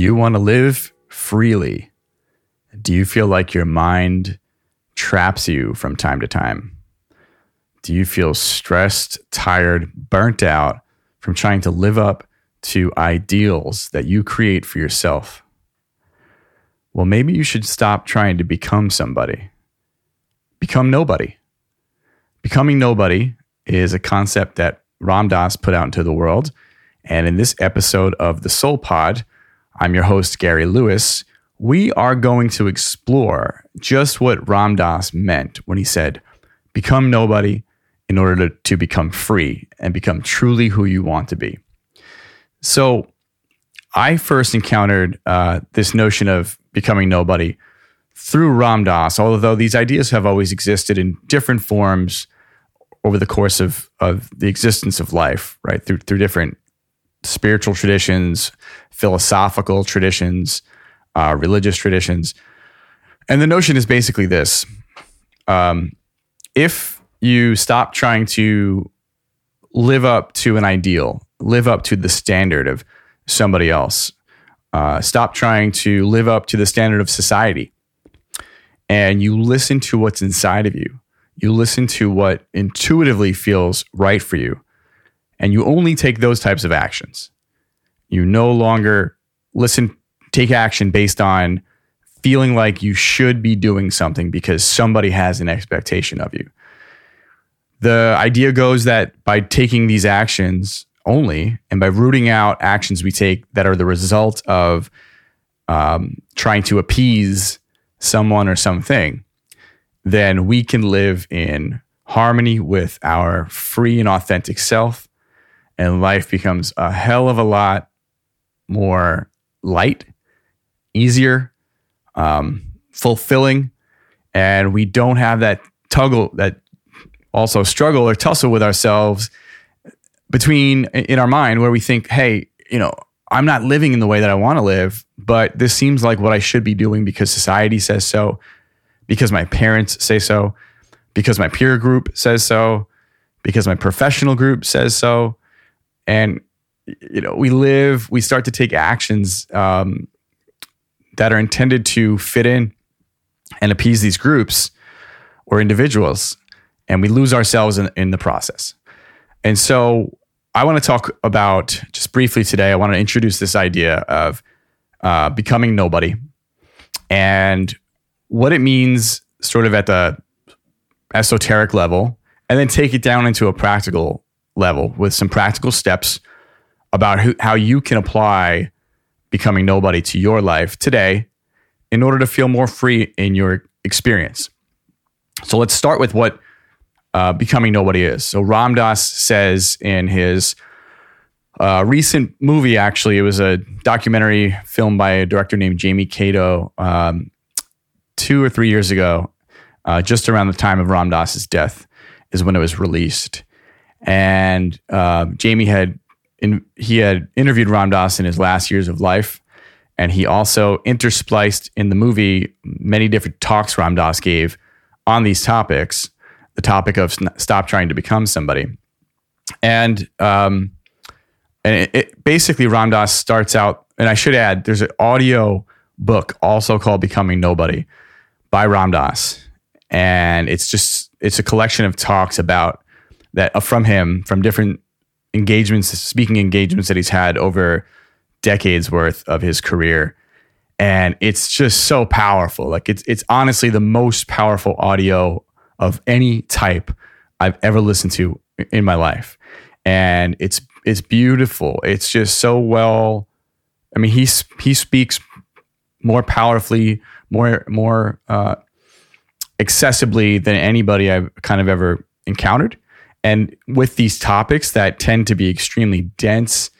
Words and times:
you 0.00 0.14
want 0.14 0.34
to 0.34 0.38
live 0.38 0.92
freely? 1.08 1.90
Do 2.80 2.92
you 2.92 3.04
feel 3.04 3.26
like 3.26 3.54
your 3.54 3.64
mind 3.64 4.38
traps 4.94 5.48
you 5.48 5.74
from 5.74 5.96
time 5.96 6.20
to 6.20 6.28
time? 6.28 6.76
Do 7.82 7.94
you 7.94 8.04
feel 8.04 8.34
stressed, 8.34 9.18
tired, 9.30 9.92
burnt 10.10 10.42
out 10.42 10.80
from 11.20 11.34
trying 11.34 11.60
to 11.62 11.70
live 11.70 11.98
up 11.98 12.26
to 12.60 12.92
ideals 12.96 13.88
that 13.90 14.04
you 14.04 14.22
create 14.22 14.66
for 14.66 14.78
yourself? 14.78 15.42
Well, 16.92 17.06
maybe 17.06 17.32
you 17.32 17.42
should 17.42 17.64
stop 17.64 18.06
trying 18.06 18.38
to 18.38 18.44
become 18.44 18.90
somebody. 18.90 19.50
Become 20.60 20.90
nobody. 20.90 21.36
Becoming 22.42 22.78
nobody 22.78 23.34
is 23.66 23.92
a 23.92 23.98
concept 23.98 24.56
that 24.56 24.82
Ram 25.00 25.28
Dass 25.28 25.56
put 25.56 25.74
out 25.74 25.86
into 25.86 26.02
the 26.02 26.12
world. 26.12 26.50
And 27.04 27.26
in 27.26 27.36
this 27.36 27.54
episode 27.60 28.14
of 28.14 28.42
the 28.42 28.48
Soul 28.48 28.78
Pod, 28.78 29.24
I'm 29.80 29.94
your 29.94 30.04
host, 30.04 30.38
Gary 30.38 30.64
Leuis. 30.64 31.24
We 31.58 31.92
are 31.92 32.14
going 32.14 32.48
to 32.50 32.66
explore 32.66 33.64
just 33.80 34.20
what 34.20 34.48
Ram 34.48 34.76
Dass 34.76 35.14
meant 35.14 35.58
when 35.66 35.78
he 35.78 35.84
said, 35.84 36.20
Become 36.72 37.10
nobody 37.10 37.62
in 38.08 38.18
order 38.18 38.48
to, 38.48 38.54
to 38.64 38.76
become 38.76 39.10
free 39.10 39.68
and 39.78 39.94
become 39.94 40.22
truly 40.22 40.68
who 40.68 40.84
you 40.84 41.02
want 41.02 41.28
to 41.28 41.36
be. 41.36 41.58
So, 42.62 43.06
I 43.94 44.16
first 44.16 44.54
encountered 44.54 45.18
uh, 45.26 45.60
this 45.72 45.94
notion 45.94 46.28
of 46.28 46.58
becoming 46.72 47.08
nobody 47.08 47.56
through 48.14 48.50
Ram 48.50 48.84
Dass, 48.84 49.18
although 49.18 49.54
these 49.54 49.74
ideas 49.74 50.10
have 50.10 50.26
always 50.26 50.52
existed 50.52 50.98
in 50.98 51.16
different 51.26 51.62
forms 51.62 52.26
over 53.04 53.16
the 53.16 53.26
course 53.26 53.60
of, 53.60 53.88
of 54.00 54.28
the 54.36 54.48
existence 54.48 55.00
of 55.00 55.12
life, 55.12 55.58
right? 55.64 55.84
Through, 55.84 55.98
through 55.98 56.18
different 56.18 56.57
spiritual 57.22 57.74
traditions, 57.74 58.52
philosophical 58.90 59.84
traditions, 59.84 60.62
uh, 61.14 61.36
religious 61.38 61.76
traditions. 61.76 62.34
And 63.28 63.40
the 63.42 63.46
notion 63.46 63.76
is 63.76 63.86
basically 63.86 64.26
this. 64.26 64.64
Um, 65.46 65.92
if 66.54 67.02
you 67.20 67.56
stop 67.56 67.92
trying 67.92 68.26
to 68.26 68.90
live 69.72 70.04
up 70.04 70.32
to 70.32 70.56
an 70.56 70.64
ideal, 70.64 71.22
live 71.40 71.68
up 71.68 71.82
to 71.84 71.96
the 71.96 72.08
standard 72.08 72.66
of 72.66 72.84
somebody 73.26 73.70
else, 73.70 74.12
uh, 74.72 75.00
stop 75.00 75.34
trying 75.34 75.72
to 75.72 76.06
live 76.06 76.28
up 76.28 76.46
to 76.46 76.56
the 76.56 76.66
standard 76.66 77.00
of 77.00 77.08
society, 77.08 77.72
and 78.88 79.22
you 79.22 79.40
listen 79.40 79.80
to 79.80 79.98
what's 79.98 80.22
inside 80.22 80.66
of 80.66 80.74
you, 80.74 81.00
you 81.36 81.52
listen 81.52 81.86
to 81.86 82.10
what 82.10 82.46
intuitively 82.52 83.32
feels 83.32 83.84
right 83.92 84.22
for 84.22 84.36
you 84.36 84.60
and 85.38 85.52
you 85.52 85.64
only 85.64 85.94
take 85.94 86.20
those 86.20 86.40
types 86.40 86.64
of 86.64 86.72
actions. 86.72 87.30
You 88.08 88.24
no 88.24 88.50
longer 88.52 89.16
listen, 89.54 89.96
take 90.32 90.50
action 90.50 90.90
based 90.90 91.20
on 91.20 91.62
feeling 92.22 92.54
like 92.54 92.82
you 92.82 92.94
should 92.94 93.42
be 93.42 93.54
doing 93.54 93.90
something 93.90 94.30
because 94.30 94.64
somebody 94.64 95.10
has 95.10 95.40
an 95.40 95.48
expectation 95.48 96.20
of 96.20 96.34
you. 96.34 96.50
The 97.80 98.16
idea 98.18 98.52
goes 98.52 98.84
that 98.84 99.22
by 99.24 99.40
taking 99.40 99.86
these 99.86 100.04
actions 100.04 100.86
only 101.06 101.58
and 101.70 101.80
by 101.80 101.86
rooting 101.86 102.28
out 102.28 102.56
actions 102.60 103.04
we 103.04 103.12
take 103.12 103.50
that 103.52 103.66
are 103.66 103.76
the 103.76 103.86
result 103.86 104.42
of 104.46 104.90
um, 105.68 106.16
trying 106.34 106.62
to 106.64 106.78
appease 106.78 107.58
someone 108.00 108.48
or 108.48 108.56
something, 108.56 109.24
then 110.04 110.46
we 110.46 110.64
can 110.64 110.82
live 110.82 111.26
in 111.30 111.80
harmony 112.04 112.58
with 112.58 112.98
our 113.02 113.46
free 113.46 114.00
and 114.00 114.08
authentic 114.08 114.58
self 114.58 115.07
and 115.78 116.02
life 116.02 116.30
becomes 116.30 116.72
a 116.76 116.90
hell 116.90 117.28
of 117.28 117.38
a 117.38 117.44
lot 117.44 117.88
more 118.66 119.30
light, 119.62 120.04
easier, 120.92 121.52
um, 122.16 122.62
fulfilling, 122.90 123.70
and 124.34 124.74
we 124.74 124.84
don't 124.84 125.16
have 125.16 125.40
that 125.40 125.62
tuggle, 125.88 126.34
that 126.36 126.60
also 127.32 127.62
struggle 127.62 128.08
or 128.08 128.14
tussle 128.14 128.50
with 128.50 128.62
ourselves 128.62 129.30
between 130.30 130.84
in 130.86 131.18
our 131.18 131.26
mind 131.26 131.60
where 131.60 131.70
we 131.70 131.80
think, 131.80 132.08
hey, 132.08 132.48
you 132.70 132.78
know, 132.78 132.92
I'm 133.30 133.44
not 133.44 133.62
living 133.62 133.92
in 133.92 134.00
the 134.00 134.06
way 134.06 134.20
that 134.20 134.30
I 134.30 134.34
want 134.34 134.58
to 134.58 134.62
live, 134.62 135.04
but 135.16 135.58
this 135.58 135.74
seems 135.74 136.02
like 136.02 136.18
what 136.18 136.32
I 136.32 136.38
should 136.38 136.64
be 136.64 136.74
doing 136.74 137.04
because 137.04 137.30
society 137.30 137.78
says 137.78 138.06
so, 138.06 138.40
because 139.06 139.32
my 139.32 139.44
parents 139.46 140.02
say 140.04 140.18
so, 140.18 140.54
because 141.14 141.38
my 141.38 141.48
peer 141.48 141.78
group 141.78 142.10
says 142.14 142.44
so, 142.44 142.86
because 143.42 143.66
my 143.66 143.74
professional 143.74 144.34
group 144.34 144.64
says 144.64 144.96
so 144.96 145.37
and 146.08 146.40
you 146.84 147.20
know 147.20 147.34
we 147.36 147.50
live 147.50 148.10
we 148.10 148.20
start 148.20 148.44
to 148.46 148.50
take 148.50 148.72
actions 148.72 149.46
um, 149.52 150.08
that 151.18 151.32
are 151.32 151.38
intended 151.38 151.86
to 151.86 152.18
fit 152.18 152.46
in 152.46 152.72
and 153.60 153.70
appease 153.70 154.00
these 154.00 154.16
groups 154.16 154.72
or 155.46 155.60
individuals. 155.60 156.36
And 156.88 157.02
we 157.02 157.08
lose 157.08 157.34
ourselves 157.34 157.76
in, 157.78 157.90
in 157.96 158.10
the 158.10 158.18
process. 158.18 158.74
And 159.44 159.56
so 159.58 160.18
i 160.54 160.64
want 160.64 160.82
to 160.82 160.86
talk 160.86 161.10
about 161.22 161.80
just 161.92 162.10
briefly 162.10 162.42
today 162.42 162.72
i 162.72 162.74
want 162.74 162.92
to 162.92 162.98
introduce 162.98 163.38
this 163.38 163.54
idea 163.54 163.98
of 164.08 164.42
uh, 165.02 165.28
becoming 165.28 165.76
nobody 165.76 166.14
and 167.10 167.76
what 168.28 168.52
it 168.52 168.58
means 168.58 169.20
sort 169.42 169.66
of 169.66 169.74
at 169.74 169.84
the 169.86 170.16
esoteric 171.14 171.74
level 171.74 172.18
and 172.48 172.58
then 172.58 172.66
take 172.66 172.94
it 172.94 173.02
down 173.02 173.26
into 173.26 173.46
a 173.46 173.52
practical 173.52 174.24
level 174.58 174.92
with 174.98 175.14
some 175.14 175.28
practical 175.28 175.72
steps 175.72 176.20
about 176.92 177.20
who, 177.20 177.34
how 177.40 177.54
you 177.54 177.80
can 177.80 177.96
apply 177.96 178.70
becoming 179.30 179.64
nobody 179.64 180.02
to 180.02 180.18
your 180.18 180.42
life 180.42 180.76
today 180.78 181.26
in 181.90 182.02
order 182.02 182.18
to 182.18 182.26
feel 182.26 182.48
more 182.48 182.66
free 182.66 183.14
in 183.16 183.34
your 183.34 183.62
experience. 183.84 184.50
So 185.44 185.56
let's 185.58 185.74
start 185.74 186.00
with 186.00 186.12
what 186.12 186.38
uh, 187.14 187.32
becoming 187.32 187.72
nobody 187.72 188.02
is. 188.02 188.24
So 188.24 188.40
Ram 188.40 188.74
Dass 188.74 189.02
says 189.06 189.78
in 189.80 190.08
his 190.08 190.56
uh, 191.60 191.84
recent 191.86 192.34
movie, 192.40 192.76
actually, 192.76 193.18
it 193.18 193.22
was 193.22 193.40
a 193.40 193.58
documentary 193.82 194.56
film 194.64 194.98
by 194.98 195.10
a 195.10 195.26
director 195.26 195.56
named 195.56 195.78
Jamie 195.78 196.06
Catto 196.06 196.72
um, 196.78 197.30
two 198.16 198.42
or 198.42 198.48
three 198.48 198.68
years 198.68 198.90
ago, 198.90 199.32
uh, 199.84 200.02
just 200.02 200.28
around 200.28 200.48
the 200.48 200.52
time 200.52 200.80
of 200.80 200.90
Ram 200.90 201.10
Dass's 201.10 201.46
death, 201.46 201.86
is 202.32 202.44
when 202.44 202.56
it 202.56 202.58
was 202.58 202.78
released 202.78 203.44
and 204.02 204.78
uh, 204.88 205.26
Jamie 205.36 205.66
had 205.66 205.98
in, 206.38 206.64
he 206.76 206.98
had 206.98 207.28
interviewed 207.36 207.68
Ram 207.68 207.90
Dass 207.90 208.20
in 208.20 208.26
his 208.26 208.38
last 208.38 208.70
years 208.70 208.88
of 208.88 209.00
life, 209.00 209.42
and 209.96 210.12
he 210.12 210.24
also 210.26 210.78
interspliced 210.78 211.70
in 211.76 211.88
the 211.88 211.94
movie 211.94 212.54
many 212.64 213.08
different 213.08 213.40
talks 213.40 213.76
Ram 213.76 213.94
Dass 213.94 214.20
gave 214.20 214.56
on 215.06 215.24
these 215.24 215.42
topics. 215.42 216.10
The 216.54 216.62
topic 216.62 216.96
of 216.96 217.16
stop 217.36 217.68
trying 217.68 217.88
to 217.88 217.94
become 217.94 218.26
somebody, 218.26 218.66
and 219.62 220.08
um, 220.18 220.72
and 221.64 221.74
it, 221.74 221.90
it, 221.94 222.24
basically 222.24 222.66
Ram 222.66 222.90
Dass 222.90 223.12
starts 223.12 223.54
out. 223.54 223.86
And 223.96 224.08
I 224.08 224.14
should 224.14 224.34
add, 224.34 224.64
there's 224.64 224.82
an 224.82 224.90
audio 225.00 225.64
book 225.98 226.36
also 226.40 226.78
called 226.78 227.00
Becoming 227.00 227.40
Nobody 227.40 227.84
by 228.50 228.66
Ram 228.66 228.90
Dass, 228.90 229.44
and 229.90 230.48
it's 230.48 230.68
just 230.68 231.10
it's 231.20 231.38
a 231.38 231.42
collection 231.42 231.84
of 231.84 231.94
talks 231.96 232.38
about 232.38 232.82
that 233.38 233.54
uh, 233.54 233.60
from 233.60 233.84
him 233.84 234.24
from 234.24 234.42
different 234.42 234.80
engagements, 235.32 235.88
speaking 235.88 236.36
engagements 236.36 236.88
that 236.88 236.96
he's 236.96 237.08
had 237.08 237.38
over 237.38 237.86
decades 238.42 238.90
worth 238.90 239.26
of 239.28 239.42
his 239.42 239.60
career. 239.60 240.16
And 240.80 241.16
it's 241.20 241.48
just 241.48 241.84
so 241.84 242.04
powerful. 242.04 242.68
Like 242.68 242.88
it's 242.88 243.04
it's 243.06 243.22
honestly 243.28 243.70
the 243.70 243.80
most 243.80 244.26
powerful 244.26 244.74
audio 244.78 245.44
of 245.78 246.02
any 246.06 246.42
type 246.42 246.90
I've 247.38 247.56
ever 247.62 247.80
listened 247.80 248.12
to 248.14 248.40
in 248.72 248.84
my 248.84 248.96
life. 248.96 249.38
And 249.84 250.34
it's 250.40 250.60
it's 250.84 251.00
beautiful. 251.00 251.78
It's 251.84 252.10
just 252.10 252.38
so 252.38 252.58
well 252.58 253.28
I 253.94 254.00
mean 254.00 254.10
he 254.10 254.26
he 254.60 254.74
speaks 254.74 255.20
more 256.02 256.24
powerfully, 256.24 257.00
more 257.30 257.64
more 257.68 258.20
uh, 258.26 258.56
accessibly 259.60 260.42
than 260.42 260.56
anybody 260.56 261.08
I've 261.08 261.32
kind 261.42 261.60
of 261.60 261.68
ever 261.68 262.04
encountered. 262.26 262.76
And 263.24 263.54
with 263.66 263.96
these 263.96 264.18
topics 264.18 264.72
that 264.72 264.98
tend 264.98 265.26
to 265.26 265.34
be 265.34 265.50
extremely 265.50 266.02
dense, 266.02 266.70